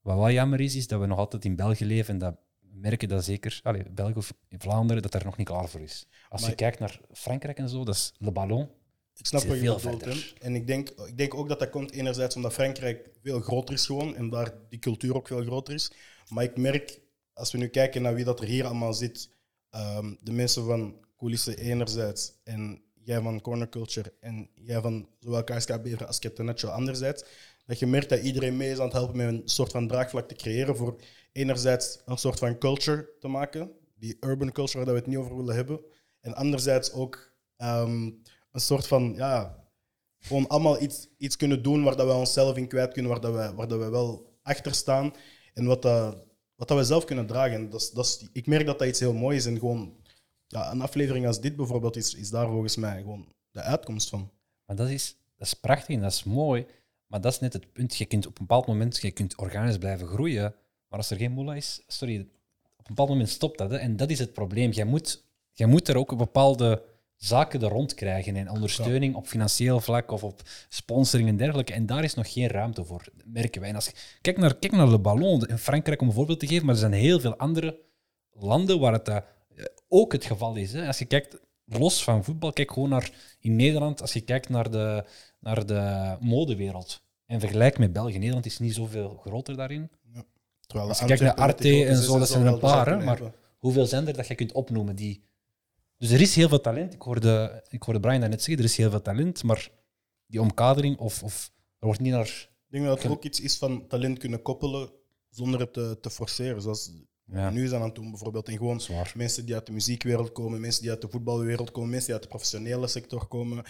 Wat 0.01 0.17
wel 0.17 0.31
jammer 0.31 0.61
is, 0.61 0.77
is 0.77 0.87
dat 0.87 1.01
we 1.01 1.07
nog 1.07 1.19
altijd 1.19 1.45
in 1.45 1.57
België 1.57 1.85
leven 1.85 2.13
en 2.15 2.19
dat 2.21 2.35
merken 2.73 3.09
dat 3.09 3.25
zeker, 3.25 3.61
allee, 3.63 3.83
België 3.91 4.15
of 4.15 4.33
Vlaanderen, 4.59 5.03
dat 5.03 5.13
daar 5.13 5.25
nog 5.25 5.37
niet 5.37 5.47
klaar 5.47 5.69
voor 5.69 5.81
is. 5.81 6.07
Als 6.29 6.41
Maar- 6.41 6.51
je 6.51 6.57
kijkt 6.57 6.79
naar 6.79 7.01
Frankrijk 7.13 7.59
en 7.59 7.69
zo, 7.69 7.85
dat 7.85 7.95
is 7.95 8.15
Le 8.19 8.31
Ballon. 8.33 8.69
Ik 9.19 9.27
snap 9.27 9.43
wat 9.43 9.57
je 9.57 9.63
bedoelt. 9.63 9.81
verder. 9.81 10.33
En 10.41 10.55
ik 10.55 10.67
denk, 10.67 10.89
ik 10.89 11.17
denk 11.17 11.35
ook 11.35 11.49
dat 11.49 11.59
dat 11.59 11.71
komt 11.71 11.93
enerzijds 11.93 12.37
omdat 12.37 12.53
Frankrijk 12.53 13.11
veel 13.23 13.41
groter 13.41 13.75
is 13.75 13.87
gewoon 13.87 14.17
en 14.17 14.31
daar 14.31 14.55
die 14.69 14.79
cultuur 14.79 15.15
ook 15.15 15.27
veel 15.27 15.43
groter 15.43 15.75
is. 15.75 15.93
Maar 16.29 16.45
ik 16.45 16.57
merk, 16.57 17.01
als 17.33 17.53
we 17.53 17.59
nu 17.59 17.69
kijken 17.69 18.03
naar 18.03 18.15
wie 18.15 18.25
dat 18.25 18.41
er 18.41 18.47
hier 18.47 18.65
allemaal 18.65 18.95
zit, 18.95 19.31
ehm, 19.71 20.15
de 20.21 20.33
mensen 20.33 20.65
van 20.65 20.95
coulissen 21.17 21.59
enerzijds 21.59 22.33
en 22.45 22.83
jij 22.95 23.21
van 23.21 23.41
Corner 23.41 23.69
Culture 23.69 24.13
en 24.21 24.51
jij 24.55 24.81
van 24.81 25.09
zowel 25.19 25.45
KSK 25.45 25.83
Bever 25.83 26.07
als 26.07 26.19
Captain 26.19 26.49
Nacho 26.49 26.69
anderzijds, 26.69 27.25
dat 27.67 27.79
je 27.79 27.87
merkt 27.87 28.09
dat 28.09 28.23
iedereen 28.23 28.57
mee 28.57 28.71
is 28.71 28.79
aan 28.79 28.85
het 28.85 28.93
helpen 28.93 29.17
met 29.17 29.27
een 29.27 29.43
soort 29.45 29.71
van 29.73 29.89
draagvlak 29.89 30.29
te 30.29 30.35
creëren 30.35 30.77
voor 30.77 30.97
enerzijds 31.33 32.01
een 32.05 32.19
soort 32.19 32.39
van 32.39 32.59
culture 32.59 33.09
te 33.21 33.29
maken, 33.29 33.71
die 33.95 34.17
urban 34.21 34.53
culture 34.53 34.85
waar 34.85 34.95
we 34.95 35.01
het 35.01 35.09
niet 35.09 35.19
over 35.19 35.37
willen 35.37 35.55
hebben, 35.55 35.81
en 36.21 36.35
anderzijds 36.35 36.93
ook 36.93 37.35
ehm, 37.57 38.11
een 38.57 38.63
soort 38.63 38.87
van, 38.87 39.15
ja, 39.17 39.65
gewoon 40.19 40.49
allemaal 40.49 40.83
iets, 40.83 41.09
iets 41.19 41.37
kunnen 41.37 41.63
doen 41.63 41.83
waar 41.83 41.97
dat 41.97 42.07
we 42.07 42.13
onszelf 42.13 42.57
in 42.57 42.69
kwijt 42.69 42.93
kunnen, 42.93 43.13
waar, 43.13 43.21
dat 43.21 43.35
we, 43.35 43.55
waar 43.55 43.69
dat 43.69 43.79
we 43.79 43.89
wel 43.89 44.39
achter 44.43 44.75
staan 44.75 45.13
en 45.55 45.67
wat, 45.67 45.83
dat, 45.83 46.27
wat 46.55 46.69
dat 46.69 46.79
we 46.79 46.85
zelf 46.85 47.05
kunnen 47.05 47.27
dragen. 47.27 47.55
En 47.55 47.71
dat 47.71 47.91
dat 47.95 48.29
ik 48.33 48.47
merk 48.47 48.67
dat 48.67 48.79
dat 48.79 48.89
iets 48.89 49.01
heel 49.01 49.13
moois 49.13 49.37
is 49.37 49.47
en 49.47 49.59
gewoon 49.59 49.95
ja, 50.47 50.71
een 50.73 50.81
aflevering 50.81 51.27
als 51.27 51.41
dit 51.41 51.57
bijvoorbeeld 51.57 51.97
is, 51.97 52.15
is 52.15 52.31
daar 52.31 52.47
volgens 52.47 52.77
mij 52.77 53.01
gewoon 53.01 53.33
de 53.51 53.61
uitkomst 53.61 54.09
van. 54.09 54.31
Maar 54.65 54.77
dat 54.77 54.89
is, 54.89 55.17
dat 55.37 55.47
is 55.47 55.55
prachtig 55.55 55.95
en 55.95 56.01
dat 56.01 56.13
is 56.13 56.25
mooi. 56.25 56.67
Maar 57.07 57.21
dat 57.21 57.33
is 57.33 57.41
net 57.41 57.53
het 57.53 57.73
punt. 57.73 57.97
Je 57.97 58.07
kunt 58.07 58.27
op 58.27 58.39
een 58.39 58.47
bepaald 58.47 58.67
moment 58.67 58.97
je 58.97 59.11
kunt 59.11 59.37
organisch 59.37 59.79
blijven 59.79 60.07
groeien. 60.07 60.55
Maar 60.89 60.99
als 60.99 61.11
er 61.11 61.17
geen 61.17 61.33
moela 61.33 61.55
is, 61.55 61.83
sorry, 61.87 62.21
op 62.77 62.79
een 62.79 62.95
bepaald 62.95 63.09
moment 63.09 63.29
stopt 63.29 63.59
dat. 63.59 63.71
Hè. 63.71 63.77
En 63.77 63.97
dat 63.97 64.11
is 64.11 64.19
het 64.19 64.33
probleem. 64.33 64.71
Jij 64.71 64.85
moet, 64.85 65.25
jij 65.53 65.67
moet 65.67 65.89
er 65.89 65.97
ook 65.97 66.17
bepaalde 66.17 66.83
zaken 67.17 67.63
er 67.63 67.69
rond 67.69 67.95
krijgen. 67.95 68.37
En 68.37 68.51
ondersteuning 68.51 69.15
op 69.15 69.27
financieel 69.27 69.81
vlak 69.81 70.11
of 70.11 70.25
op 70.25 70.43
sponsoring 70.69 71.29
en 71.29 71.37
dergelijke. 71.37 71.73
En 71.73 71.87
daar 71.87 72.05
is 72.05 72.15
nog 72.15 72.33
geen 72.33 72.49
ruimte 72.49 72.85
voor, 72.85 73.05
merken 73.25 73.61
wij. 73.61 73.71
En 73.71 73.75
als 73.75 73.87
je, 73.87 73.93
kijk, 74.21 74.39
naar, 74.39 74.55
kijk 74.55 74.73
naar 74.73 74.89
Le 74.89 74.99
Ballon 74.99 75.47
in 75.47 75.59
Frankrijk 75.59 76.01
om 76.01 76.07
een 76.07 76.15
voorbeeld 76.15 76.41
te 76.41 76.47
geven, 76.47 76.65
maar 76.65 76.75
er 76.75 76.81
zijn 76.81 76.93
heel 76.93 77.21
veel 77.21 77.37
andere 77.37 77.79
landen 78.31 78.81
waar 78.81 78.93
het 78.93 79.09
eh, 79.09 79.19
ook 79.89 80.13
het 80.13 80.25
geval 80.25 80.57
is. 80.57 80.73
Hè. 80.73 80.87
Als 80.87 80.99
je 80.99 81.05
kijkt, 81.05 81.41
los 81.65 82.05
van 82.05 82.25
voetbal, 82.25 82.53
kijk 82.53 82.73
gewoon 82.73 82.89
naar 82.89 83.11
in 83.41 83.57
Nederland, 83.57 84.01
als 84.01 84.13
je 84.13 84.21
kijkt 84.21 84.49
naar 84.49 84.71
de, 84.71 85.05
naar 85.41 85.67
de 85.67 86.17
modewereld. 86.21 87.05
En 87.27 87.41
vergelijk 87.41 87.79
met 87.79 87.93
België. 87.93 88.19
Nederland 88.19 88.47
is 88.47 88.59
niet 88.59 88.75
zoveel 88.75 89.21
groter 89.21 89.57
daarin. 89.57 89.91
Terwijl 90.67 90.89
Als 90.89 90.99
je 90.99 91.07
kijkt 91.07 91.23
naar 91.23 91.35
Arte 91.35 91.85
en 91.85 91.97
zo, 91.97 92.19
dat 92.19 92.29
zijn 92.29 92.47
er 92.47 92.53
een 92.53 92.59
paar, 92.59 92.89
hè, 92.89 93.05
maar 93.05 93.21
hoeveel 93.59 93.87
zijn 93.87 94.07
er 94.07 94.17
dat 94.17 94.27
je 94.27 94.35
kunt 94.35 94.53
opnoemen 94.53 94.97
die... 94.97 95.25
Dus 95.99 96.11
er 96.11 96.21
is 96.21 96.35
heel 96.35 96.49
veel 96.49 96.61
talent. 96.61 96.95
Ik 96.95 97.03
hoorde, 97.03 97.65
ik 97.69 97.83
hoorde 97.83 98.01
Brian 98.01 98.21
daarnet 98.21 98.43
zeggen, 98.43 98.65
er 98.65 98.71
is 98.71 98.77
heel 98.77 98.91
veel 98.91 99.03
talent, 99.03 99.43
maar 99.43 99.71
die 100.27 100.41
omkadering 100.41 100.99
of, 100.99 101.23
of 101.23 101.51
er 101.79 101.87
wordt 101.87 102.01
niet 102.01 102.13
naar... 102.13 102.49
Ik 102.67 102.73
denk 102.73 102.85
dat 102.85 103.03
het 103.03 103.13
ook 103.13 103.25
iets 103.25 103.41
is 103.41 103.59
van 103.59 103.87
talent 103.87 104.19
kunnen 104.19 104.43
koppelen 104.43 104.91
zonder 105.31 105.61
het 105.61 105.73
te, 105.73 105.99
te 106.01 106.11
forceren. 106.11 106.63
Zoals 106.63 106.93
Ja. 107.25 107.51
nu 107.51 107.67
zijn 107.67 107.81
aan 107.81 107.87
het 107.87 107.95
doen 107.97 108.11
bijvoorbeeld. 108.11 108.49
En 108.49 108.57
gewoon 108.57 108.81
Zwaar. 108.81 109.13
mensen 109.17 109.45
die 109.47 109.55
uit 109.55 109.67
de 109.67 109.73
muziekwereld 109.73 110.33
komen, 110.33 110.61
mensen 110.61 110.83
die 110.83 110.91
uit 110.91 111.01
de 111.01 111.09
voetbalwereld 111.09 111.71
komen, 111.71 111.91
mensen 111.91 112.07
die 112.07 112.15
uit 112.15 112.23
de 112.23 112.29
professionele 112.29 112.87
sector 112.87 113.27
komen, 113.27 113.65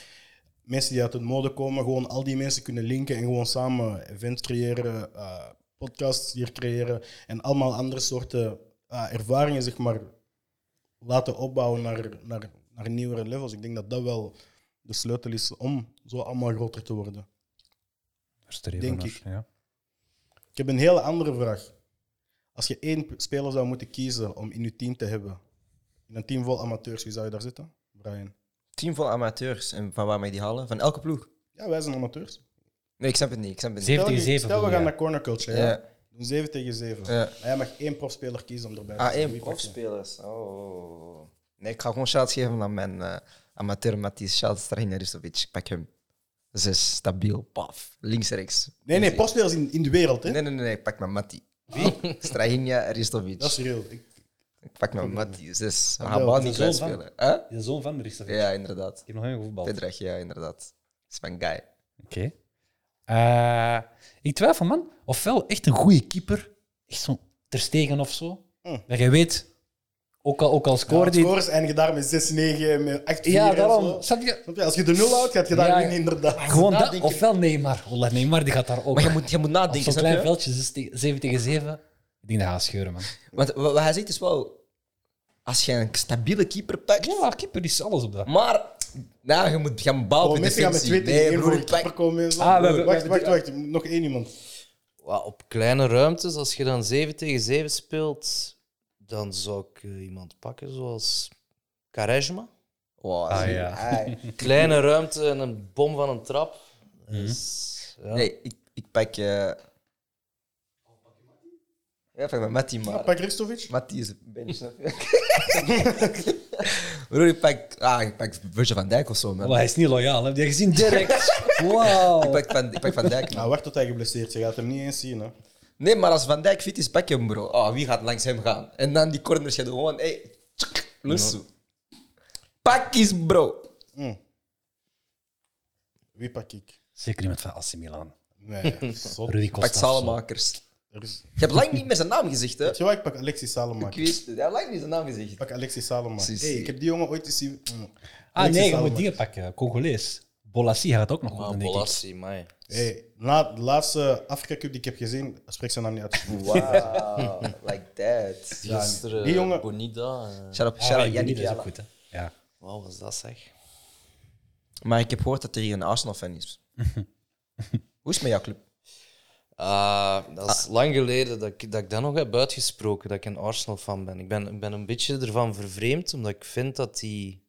mensen 0.62 0.92
die 0.92 1.02
uit 1.02 1.12
de 1.12 1.20
mode 1.20 1.52
komen. 1.52 1.84
Gewoon 1.84 2.08
al 2.08 2.24
die 2.24 2.36
mensen 2.36 2.62
kunnen 2.62 2.84
linken 2.84 3.16
en 3.16 3.22
gewoon 3.22 3.46
samen 3.46 4.10
events 4.10 4.42
creëren, 4.42 5.14
eh, 5.14 5.50
podcasts 5.76 6.32
hier 6.32 6.52
creëren 6.52 7.02
en 7.26 7.40
allemaal 7.40 7.74
andere 7.74 8.00
soorten 8.00 8.58
eh, 8.86 9.12
ervaringen 9.12 9.62
zeg 9.62 9.76
maar, 9.78 10.00
laten 10.98 11.36
opbouwen 11.36 11.82
naar, 11.82 12.08
naar, 12.22 12.50
naar 12.74 12.90
nieuwere 12.90 13.24
levels. 13.24 13.52
Ik 13.52 13.62
denk 13.62 13.74
dat 13.74 13.90
dat 13.90 14.02
wel 14.02 14.36
de 14.82 14.92
sleutel 14.92 15.32
is 15.32 15.56
om 15.56 15.92
zo 16.04 16.18
allemaal 16.18 16.54
groter 16.54 16.82
te 16.82 16.92
worden. 16.92 17.26
Streven 18.48 18.80
Denk 18.80 18.98
naar, 18.98 19.06
ik. 19.06 19.20
Ja. 19.24 19.46
Ik 20.50 20.56
heb 20.56 20.68
een 20.68 20.78
hele 20.78 21.00
andere 21.00 21.34
vraag. 21.34 21.72
Als 22.52 22.66
je 22.66 22.78
één 22.78 23.06
speler 23.16 23.52
zou 23.52 23.66
moeten 23.66 23.90
kiezen 23.90 24.36
om 24.36 24.50
in 24.50 24.62
je 24.62 24.76
team 24.76 24.96
te 24.96 25.04
hebben, 25.04 25.38
in 26.08 26.16
een 26.16 26.24
team 26.24 26.44
vol 26.44 26.60
amateurs, 26.60 27.04
wie 27.04 27.12
zou 27.12 27.24
je 27.24 27.30
daar 27.30 27.42
zitten? 27.42 27.72
Brian. 27.90 28.32
Team 28.74 28.94
vol 28.94 29.10
amateurs. 29.10 29.72
En 29.72 29.92
van 29.92 30.06
waar 30.06 30.18
mag 30.18 30.26
je 30.26 30.32
die 30.32 30.40
halen? 30.40 30.68
Van 30.68 30.80
elke 30.80 31.00
ploeg? 31.00 31.28
Ja, 31.52 31.68
wij 31.68 31.80
zijn 31.80 31.94
amateurs. 31.94 32.40
Nee, 32.96 33.10
ik 33.10 33.16
snap 33.16 33.30
het 33.30 33.38
niet. 33.38 33.50
Ik 33.50 33.58
snap 33.58 33.74
het 33.74 33.86
niet. 33.86 34.20
Stel, 34.22 34.38
stel 34.38 34.64
we 34.64 34.70
gaan 34.70 34.82
naar 34.82 34.94
corner 34.94 35.20
culture. 35.20 35.56
Ja. 35.56 35.66
Ja. 35.66 35.95
Doen 36.16 36.24
7 36.24 36.50
tegen 36.50 36.74
7. 36.74 37.04
Ja. 37.14 37.18
Maar 37.24 37.38
jij 37.42 37.56
mag 37.56 37.78
één 37.78 37.96
profspeler 37.96 38.44
kiezen 38.44 38.70
om 38.70 38.76
erbij 38.76 38.96
te 38.96 39.02
Ah, 39.02 39.12
één 39.14 39.30
Wie 39.30 39.40
pak 39.40 39.48
je? 39.48 39.70
profspelers. 39.70 40.18
Oh. 40.18 41.28
Nee, 41.58 41.72
ik 41.72 41.82
ga 41.82 41.88
gewoon 41.88 42.06
shout 42.06 42.32
geven 42.32 42.62
aan 42.62 42.74
mijn 42.74 43.02
eh, 43.02 43.16
amateur 43.54 44.12
Strahina 44.56 44.96
Ristovic. 44.96 45.36
Ik 45.36 45.48
pak 45.50 45.66
hem. 45.68 45.88
Zes, 46.50 46.94
stabiel, 46.94 47.40
paf. 47.52 47.96
Links, 48.00 48.30
rechts. 48.30 48.70
Nee, 48.84 48.98
nee, 48.98 49.14
profspelers 49.14 49.52
in, 49.52 49.72
in 49.72 49.82
de 49.82 49.90
wereld. 49.90 50.22
Hè? 50.22 50.30
Nee, 50.30 50.42
nee, 50.42 50.52
nee, 50.52 50.64
nee, 50.64 50.74
ik 50.74 50.82
pak 50.82 50.98
mijn 50.98 51.12
Matti. 51.12 51.44
Wie? 51.66 51.94
Strahinja 52.20 52.90
Ristovic. 52.90 53.40
Dat 53.40 53.50
is 53.50 53.56
real. 53.58 53.78
Ik, 53.88 54.04
Ik 54.60 54.72
pak 54.78 54.92
mijn 54.92 55.12
Matti. 55.12 55.54
Zes. 55.54 55.96
We 55.98 56.04
gaan 56.04 56.26
de 56.26 56.42
niet 56.42 56.54
zoon 56.54 56.70
kwijtspelen. 56.70 57.12
Huh? 57.16 57.50
De 57.50 57.62
zoon 57.62 57.82
van 57.82 58.00
Ristovic. 58.00 58.34
Ja, 58.34 58.50
inderdaad. 58.50 59.00
Ik 59.00 59.06
heb 59.06 59.16
nog 59.16 59.24
geen 59.24 59.36
gevoetbald. 59.36 59.68
Pedrach, 59.68 59.98
ja, 59.98 60.16
inderdaad. 60.16 60.56
Dat 60.56 60.74
is 61.10 61.20
mijn 61.20 61.40
guy. 61.40 61.64
Oké. 62.04 62.32
Eh, 63.06 63.78
ik 64.22 64.34
twijfel, 64.34 64.66
man. 64.66 64.90
Ofwel 65.04 65.46
echt 65.46 65.66
een 65.66 65.72
goede 65.72 66.00
keeper. 66.00 66.50
Echt 66.86 67.00
zo'n 67.00 67.18
Ter 67.48 67.58
Stegen 67.58 68.00
of 68.00 68.12
zo. 68.12 68.44
Mm. 68.62 68.82
Dat 68.86 68.98
je 68.98 69.10
weet, 69.10 69.46
ook 70.22 70.42
al, 70.42 70.52
ook 70.52 70.66
al 70.66 70.72
ja, 70.72 70.78
scoorde 70.78 71.10
die... 71.10 71.24
scores 71.24 71.48
eindigen 71.48 71.76
daar 71.76 71.94
met 71.94 72.32
6-9, 72.32 72.34
met 72.84 73.00
8-4. 73.00 73.30
Ja, 73.30 73.54
daarom. 73.54 73.84
je? 74.00 74.42
Je? 74.54 74.64
Als 74.64 74.74
je 74.74 74.82
de 74.82 74.92
nul 74.92 75.08
houdt, 75.08 75.32
gaat 75.32 75.48
je 75.48 75.54
daar 75.54 75.80
Ja, 75.80 75.88
inderdaad. 75.88 76.38
Gewoon 76.50 76.72
dat, 76.72 76.80
nadenken. 76.80 77.08
ofwel 77.08 77.36
Neymar. 77.36 77.84
Ola 77.90 78.10
Neymar 78.12 78.44
die 78.44 78.52
gaat 78.52 78.66
daar 78.66 78.84
ook. 78.84 78.94
Maar 78.94 79.04
je 79.04 79.10
moet, 79.10 79.30
je 79.30 79.38
moet 79.38 79.50
nadenken, 79.50 79.92
zo'n 79.92 79.94
klein 79.94 80.14
je? 80.14 80.20
veldje, 80.20 80.52
7 80.92 81.20
tegen 81.20 81.40
7. 81.40 81.72
Ik 82.22 82.28
denk 82.28 82.40
dat 82.40 82.48
gaat 82.48 82.62
scheuren, 82.62 82.92
man. 82.92 83.02
Want 83.30 83.52
wat 83.52 83.72
wat 83.72 83.82
hij 83.82 83.92
zegt 83.92 84.08
is 84.08 84.18
wel... 84.18 84.64
Als 85.42 85.64
je 85.64 85.72
een 85.72 85.88
stabiele 85.92 86.44
keeper 86.44 86.78
pakt... 86.78 87.06
Ja, 87.06 87.28
keeper 87.28 87.64
is 87.64 87.82
alles 87.82 88.02
op 88.02 88.12
dat. 88.12 88.26
Maar... 88.26 88.60
Nou, 89.20 89.50
je 89.50 89.56
moet 89.58 89.80
gaan 89.80 90.08
bouwen 90.08 90.34
Oh, 90.36 90.40
mensen 90.40 90.62
gaan 90.62 90.72
met 90.72 90.80
defensie. 90.82 91.04
2 91.04 91.14
tegen 91.16 91.30
1 91.32 91.40
broer, 91.40 91.50
voor 91.52 91.60
ik 91.60 91.66
de 91.66 91.72
pak- 91.72 91.80
keeper 91.82 91.98
komen 92.04 92.24
en 92.24 92.32
zo. 92.32 92.40
Ah, 92.40 92.60
we 92.60 92.66
hebben- 92.66 92.84
we 92.86 92.92
wacht, 92.92 93.06
wacht, 93.06 93.26
wacht. 93.26 93.52
Nog 93.54 93.84
één 93.84 94.02
iemand. 94.02 94.28
Op 95.02 95.42
kleine 95.48 95.86
ruimtes, 95.86 96.34
als 96.34 96.54
je 96.54 96.64
dan 96.64 96.84
7 96.84 97.16
tegen 97.16 97.40
7 97.40 97.70
speelt, 97.70 98.56
dan 98.96 99.34
zou 99.34 99.64
ik 99.74 99.82
eh, 99.82 100.02
iemand 100.04 100.38
pakken 100.38 100.72
zoals 100.72 101.30
Quaresma. 101.90 102.48
Wow, 103.00 103.28
Ah, 103.30 103.50
ja. 103.50 104.04
Kleine 104.36 104.80
ruimte 104.80 105.28
en 105.28 105.38
een 105.38 105.70
bom 105.74 105.94
van 105.94 106.08
een 106.08 106.22
trap. 106.22 106.60
Dus, 107.10 107.96
ja. 108.02 108.14
Nee, 108.14 108.38
ik, 108.42 108.54
ik 108.74 108.84
pak... 108.90 109.16
eh 109.16 109.24
Ja, 112.14 112.22
ik 112.24 112.28
pak 112.30 112.40
met 112.40 112.50
Matti, 112.50 112.78
maar... 112.78 113.04
Pak 113.04 113.18
Ristovic. 113.18 113.68
Matti 113.70 114.00
is 114.00 114.08
een 114.08 114.18
bench? 114.22 114.58
Broer, 117.08 117.26
ik 117.26 117.40
pak... 117.40 117.74
Ah, 117.78 118.02
ik 118.02 118.16
pak 118.16 118.34
Virgil 118.52 118.74
van 118.74 118.88
Dijk 118.88 119.10
of 119.10 119.16
zo, 119.16 119.34
man. 119.34 119.50
Hij 119.50 119.64
is 119.64 119.74
niet 119.74 119.86
loyaal, 119.88 120.24
heb 120.24 120.36
je 120.36 120.44
gezien? 120.44 120.70
Direct. 120.70 121.34
Wow. 121.62 122.24
Ik 122.24 122.30
pak 122.30 122.50
Van, 122.50 122.72
ik 122.72 122.80
pak 122.80 122.92
van 122.92 123.08
Dijk, 123.08 123.24
man. 123.28 123.36
Nou, 123.36 123.48
wacht 123.48 123.62
tot 123.62 123.74
hij 123.74 123.86
geblesseerd 123.86 124.26
is. 124.28 124.32
Je 124.32 124.40
gaat 124.40 124.56
hem 124.56 124.66
niet 124.66 124.80
eens 124.80 125.00
zien. 125.00 125.20
Hè. 125.20 125.28
Nee, 125.76 125.96
maar 125.96 126.10
als 126.10 126.24
Van 126.24 126.42
Dijk 126.42 126.62
fit 126.62 126.78
is, 126.78 126.88
pak 126.90 127.08
je 127.08 127.16
hem, 127.16 127.26
bro. 127.26 127.44
Oh, 127.44 127.72
wie 127.72 127.86
gaat 127.86 128.02
langs 128.02 128.24
hem 128.24 128.40
gaan? 128.40 128.70
En 128.76 128.92
dan 128.92 129.10
die 129.10 129.22
corners, 129.22 129.56
je 129.56 129.62
doet 129.62 129.72
gewoon... 129.74 129.96
Hey, 129.96 130.30
tsk, 130.54 130.96
los. 131.02 131.36
Pak 132.62 132.94
eens, 132.94 133.12
bro. 133.26 133.54
Hm. 133.94 134.14
Wie 136.12 136.30
pak 136.30 136.52
ik? 136.52 136.80
Zeker 136.92 137.22
iemand 137.22 137.40
van 137.40 137.54
AC 137.54 137.74
Milan. 137.76 138.14
Nee, 138.38 138.78
zot. 138.94 139.30
Rudy 139.30 139.50
Pak 139.50 139.60
Costa. 139.60 139.66
of 139.90 139.94
zo. 139.94 140.00
Salemakers. 140.00 140.65
Je 141.02 141.40
hebt 141.40 141.52
lang 141.52 141.72
niet 141.72 141.86
met 141.86 141.96
zijn 141.96 142.08
naam 142.08 142.28
gezegd, 142.28 142.58
hè? 142.58 142.64
Weet 142.64 142.76
je 142.76 142.84
wat? 142.84 142.92
Ik 142.92 143.02
pak 143.02 143.16
Alexis 143.16 143.42
Ik 143.48 143.54
Salamaker. 143.54 144.00
wist 144.00 144.26
het. 144.26 144.36
Hij 144.36 144.44
heeft 144.44 144.52
lang 144.56 144.70
niet 144.70 144.78
zijn 144.78 144.90
naam 144.90 145.06
gezegd. 145.06 145.30
Ik 145.30 145.36
pak 145.36 145.52
Alexis. 145.52 145.86
Precies. 145.86 146.40
Hey, 146.42 146.50
ik 146.52 146.66
heb 146.66 146.76
die 146.78 146.88
jongen 146.88 147.08
ooit 147.08 147.26
eens 147.26 147.36
zien. 147.38 147.60
Hm. 147.64 147.72
Ah 147.82 147.88
Alexis 148.32 148.60
nee, 148.62 148.70
je 148.70 148.76
moet 148.76 148.96
dingen 148.96 149.14
pakken. 149.14 149.54
Congolees. 149.54 150.20
Bolassi 150.42 150.90
gaat 150.90 151.10
ook 151.12 151.22
nog 151.22 151.52
ik. 151.52 151.58
Bolassi, 151.58 152.14
mij. 152.14 152.46
Hey, 152.66 153.04
na 153.16 153.42
de 153.52 153.60
laatste 153.60 154.24
Afrika 154.26 154.54
Cup 154.56 154.70
die 154.70 154.78
ik 154.78 154.84
heb 154.84 154.96
gezien, 154.96 155.38
spreek 155.46 155.70
ze 155.70 155.80
naam 155.80 155.92
niet 155.94 156.02
uit. 156.02 156.24
Wow, 156.42 157.42
like 157.66 157.92
that. 157.94 158.58
Gisteren 158.60 159.24
die 159.24 159.34
jongen- 159.34 159.60
Bonita. 159.60 160.28
eh, 160.28 160.52
Shout 160.54 160.60
out, 160.70 160.78
Ah, 160.78 160.84
shout 160.86 160.98
out 160.98 161.06
ik 161.06 161.12
Yannick 161.12 161.38
is 161.38 161.48
ook 161.48 161.60
goed, 161.62 161.76
hè. 161.76 161.82
Ja. 162.10 162.32
Wat 162.58 162.82
was 162.82 162.98
dat 162.98 163.14
zeg? 163.14 163.38
Maar 164.82 165.00
ik 165.00 165.10
heb 165.10 165.18
gehoord 165.20 165.42
dat 165.42 165.56
er 165.56 165.62
hier 165.62 165.72
een 165.74 165.82
Arsenal-fan 165.82 166.34
is. 166.36 166.60
Hoe 168.02 168.12
is 168.12 168.14
het 168.14 168.22
met 168.22 168.30
jouw 168.30 168.40
club? 168.40 168.56
Ah, 169.56 170.24
dat 170.34 170.50
is 170.50 170.66
lang 170.66 170.94
geleden 170.94 171.38
dat 171.38 171.48
ik, 171.48 171.72
dat 171.72 171.82
ik 171.82 171.90
dat 171.90 172.00
nog 172.00 172.14
heb 172.14 172.34
uitgesproken, 172.34 173.08
dat 173.08 173.18
ik 173.18 173.24
een 173.24 173.36
Arsenal-fan 173.36 174.04
ben. 174.04 174.20
Ik, 174.20 174.28
ben. 174.28 174.46
ik 174.46 174.60
ben 174.60 174.72
een 174.72 174.86
beetje 174.86 175.18
ervan 175.18 175.54
vervreemd, 175.54 176.14
omdat 176.14 176.30
ik 176.30 176.44
vind 176.44 176.76
dat 176.76 176.98
die... 176.98 177.44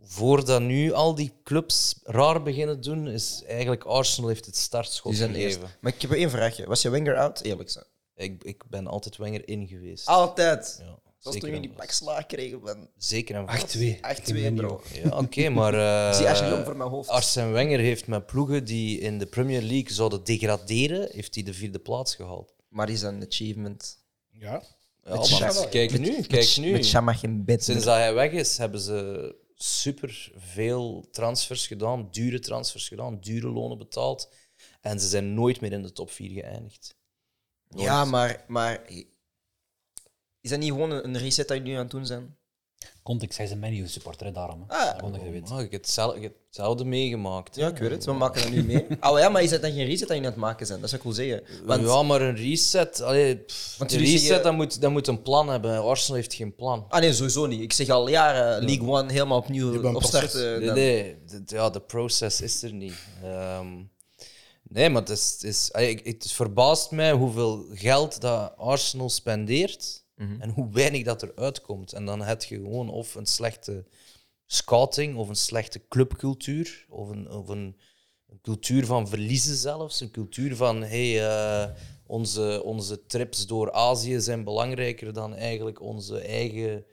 Voordat 0.00 0.60
nu 0.60 0.92
al 0.92 1.14
die 1.14 1.32
clubs 1.44 2.00
raar 2.04 2.42
beginnen 2.42 2.80
doen, 2.80 3.08
is 3.08 3.42
eigenlijk 3.46 3.84
Arsenal 3.84 4.28
heeft 4.28 4.46
het 4.46 4.56
startschot 4.56 5.14
gegeven. 5.14 5.34
eerst. 5.34 5.58
Maar 5.80 5.92
ik 5.94 6.02
heb 6.02 6.12
één 6.12 6.30
vraagje. 6.30 6.66
Was 6.66 6.82
je 6.82 6.90
Wenger 6.90 7.16
out? 7.16 7.40
Eerlijk 7.40 7.70
zijn. 7.70 7.84
Ik, 8.14 8.44
ik 8.44 8.62
ben 8.68 8.86
altijd 8.86 9.16
Wenger 9.16 9.48
in 9.48 9.66
geweest. 9.66 10.06
Altijd. 10.06 10.82
Ja, 10.82 10.98
Zoals 11.26 11.40
toen 11.40 11.50
zeker 11.50 11.62
je 11.62 11.68
die 11.68 11.76
pak 11.76 11.90
slaag 11.90 12.26
kregen 12.26 12.60
van 12.60 12.88
Zeker 12.96 13.34
en 13.34 13.48
vast. 13.48 13.76
8-2. 13.76 13.80
8-2, 14.50 14.54
bro. 14.54 14.82
Ja, 15.02 15.18
oké, 15.18 15.48
maar... 15.48 15.74
eh, 16.10 16.16
Zie 16.16 16.28
als 16.28 16.38
je 16.38 16.44
jong 16.48 16.64
voor 16.64 16.76
mijn 16.76 16.90
hoofd. 16.90 17.08
Arsène 17.08 17.50
Wenger 17.50 17.78
heeft 17.78 18.06
met 18.06 18.26
ploegen 18.26 18.64
die 18.64 18.98
in 18.98 19.18
de 19.18 19.26
Premier 19.26 19.62
League 19.62 19.92
zouden 19.92 20.24
degraderen, 20.24 21.08
heeft 21.12 21.34
hij 21.34 21.44
de 21.44 21.54
vierde 21.54 21.78
plaats 21.78 22.14
gehaald. 22.14 22.54
Maar 22.68 22.90
is 22.90 23.02
een 23.02 23.26
achievement. 23.26 23.98
Ja. 24.30 24.62
Ja, 25.04 25.18
Met 25.18 25.30
maar 25.30 25.54
Shaq. 25.54 25.68
kijk 25.70 25.98
nu, 25.98 26.22
kijk 26.22 26.56
nu. 26.56 26.70
Met 26.72 26.86
Shamach 26.86 27.22
in 27.22 27.44
bed. 27.44 27.64
Sinds 27.64 27.84
dat 27.84 27.94
hij 27.94 28.14
weg 28.14 28.30
is, 28.30 28.58
hebben 28.58 28.80
ze 28.80 29.34
super 29.54 30.32
veel 30.36 31.08
transfers 31.10 31.66
gedaan, 31.66 32.08
dure 32.10 32.38
transfers 32.38 32.88
gedaan, 32.88 33.20
dure 33.20 33.48
lonen 33.48 33.78
betaald. 33.78 34.32
En 34.80 35.00
ze 35.00 35.08
zijn 35.08 35.34
nooit 35.34 35.60
meer 35.60 35.72
in 35.72 35.82
de 35.82 35.92
top 35.92 36.10
4 36.10 36.30
geëindigd. 36.30 36.96
Ja, 37.68 38.04
maar, 38.04 38.44
maar 38.46 38.82
is 40.46 40.52
dat 40.52 40.60
niet 40.60 40.70
gewoon 40.72 40.90
een 40.90 41.18
reset 41.18 41.48
dat 41.48 41.56
jullie 41.56 41.74
aan 41.74 41.82
het 41.82 41.90
doen 41.90 42.06
zijn? 42.06 42.36
Context, 43.02 43.36
hij 43.36 43.46
is 43.46 43.52
een 43.52 43.58
Man 43.58 43.88
supporter, 43.88 44.26
hè, 44.26 44.32
daarom. 44.32 44.64
hè. 44.68 44.76
Ah. 44.76 45.12
Dat 45.12 45.20
je 45.24 45.30
weet. 45.30 45.50
Oh, 45.50 45.60
ik 45.60 45.70
heb 45.72 45.80
hetzelfde, 45.82 46.16
ik 46.16 46.22
heb 46.22 46.32
hetzelfde 46.46 46.84
meegemaakt. 46.84 47.56
Ja, 47.56 47.68
ik 47.68 47.76
weet 47.78 47.90
het. 47.90 48.04
We 48.04 48.12
maken 48.12 48.42
dat 48.42 48.50
nu 48.50 48.64
mee. 48.64 48.86
Oh 49.00 49.18
ja, 49.18 49.28
maar 49.28 49.42
is 49.42 49.50
dat 49.50 49.62
dan 49.62 49.72
geen 49.72 49.84
reset 49.86 49.98
dat 50.08 50.08
jullie 50.08 50.24
aan 50.24 50.32
het 50.32 50.40
maken 50.40 50.66
zijn? 50.66 50.80
Dat 50.80 50.88
zou 50.90 51.02
ik 51.02 51.06
wel 51.16 51.16
zeggen. 51.26 51.66
Want, 51.66 51.82
Ja, 51.86 52.02
maar 52.02 52.20
een 52.20 52.36
reset, 52.36 53.00
allee, 53.00 53.36
pff, 53.36 53.78
Want 53.78 53.92
een 53.92 53.96
jullie 53.98 54.12
reset 54.12 54.26
zeggen- 54.28 54.44
dat, 54.44 54.54
moet, 54.54 54.80
dat 54.80 54.90
moet 54.90 55.06
een 55.06 55.22
plan 55.22 55.48
hebben. 55.48 55.82
Arsenal 55.82 56.16
heeft 56.16 56.34
geen 56.34 56.54
plan. 56.54 56.86
Ah 56.88 57.00
nee, 57.00 57.12
sowieso 57.12 57.46
niet. 57.46 57.60
Ik 57.60 57.72
zeg 57.72 57.88
al 57.88 58.08
jaren 58.08 58.64
League 58.64 58.88
One 58.88 59.12
helemaal 59.12 59.36
Je 59.36 59.42
opnieuw 59.42 59.94
opstarten. 59.94 60.58
Nee, 60.58 60.66
dan- 60.66 60.74
nee 60.74 61.16
de, 61.26 61.42
ja, 61.46 61.70
de 61.70 61.80
proces 61.80 62.40
is 62.40 62.62
er 62.62 62.72
niet. 62.72 62.94
Ehm, 63.22 63.66
nee, 64.62 64.90
maar 64.90 65.00
het, 65.02 65.10
is, 65.10 65.30
het, 65.32 65.42
is, 65.42 65.72
allee, 65.72 65.90
ik- 65.90 66.06
het 66.22 66.32
verbaast 66.32 66.90
mij 66.90 67.12
hoeveel 67.12 67.64
geld 67.72 68.20
dat 68.20 68.52
Arsenal 68.56 69.08
spendeert 69.10 70.04
en 70.16 70.50
hoe 70.50 70.70
weinig 70.72 71.02
dat 71.02 71.22
er 71.22 71.32
uitkomt. 71.34 71.92
En 71.92 72.04
dan 72.04 72.22
heb 72.22 72.42
je 72.42 72.56
gewoon 72.56 72.88
of 72.88 73.14
een 73.14 73.26
slechte 73.26 73.84
scouting, 74.46 75.16
of 75.16 75.28
een 75.28 75.36
slechte 75.36 75.88
clubcultuur, 75.88 76.86
of 76.88 77.08
een, 77.08 77.30
of 77.30 77.48
Een 77.48 77.76
cultuur 78.42 78.86
van 78.86 79.08
verliezen 79.08 79.56
zelfs. 79.56 80.00
Een 80.00 80.10
cultuur 80.10 80.56
van 80.56 80.82
hey, 80.82 81.28
eh, 81.28 81.70
onze, 82.06 82.62
onze 82.64 83.06
trips 83.06 83.46
door 83.46 83.72
Azië 83.72 84.20
zijn 84.20 84.44
belangrijker 84.44 85.12
dan 85.12 85.34
eigenlijk 85.34 85.80
onze 85.80 86.18
eigen 86.18 86.84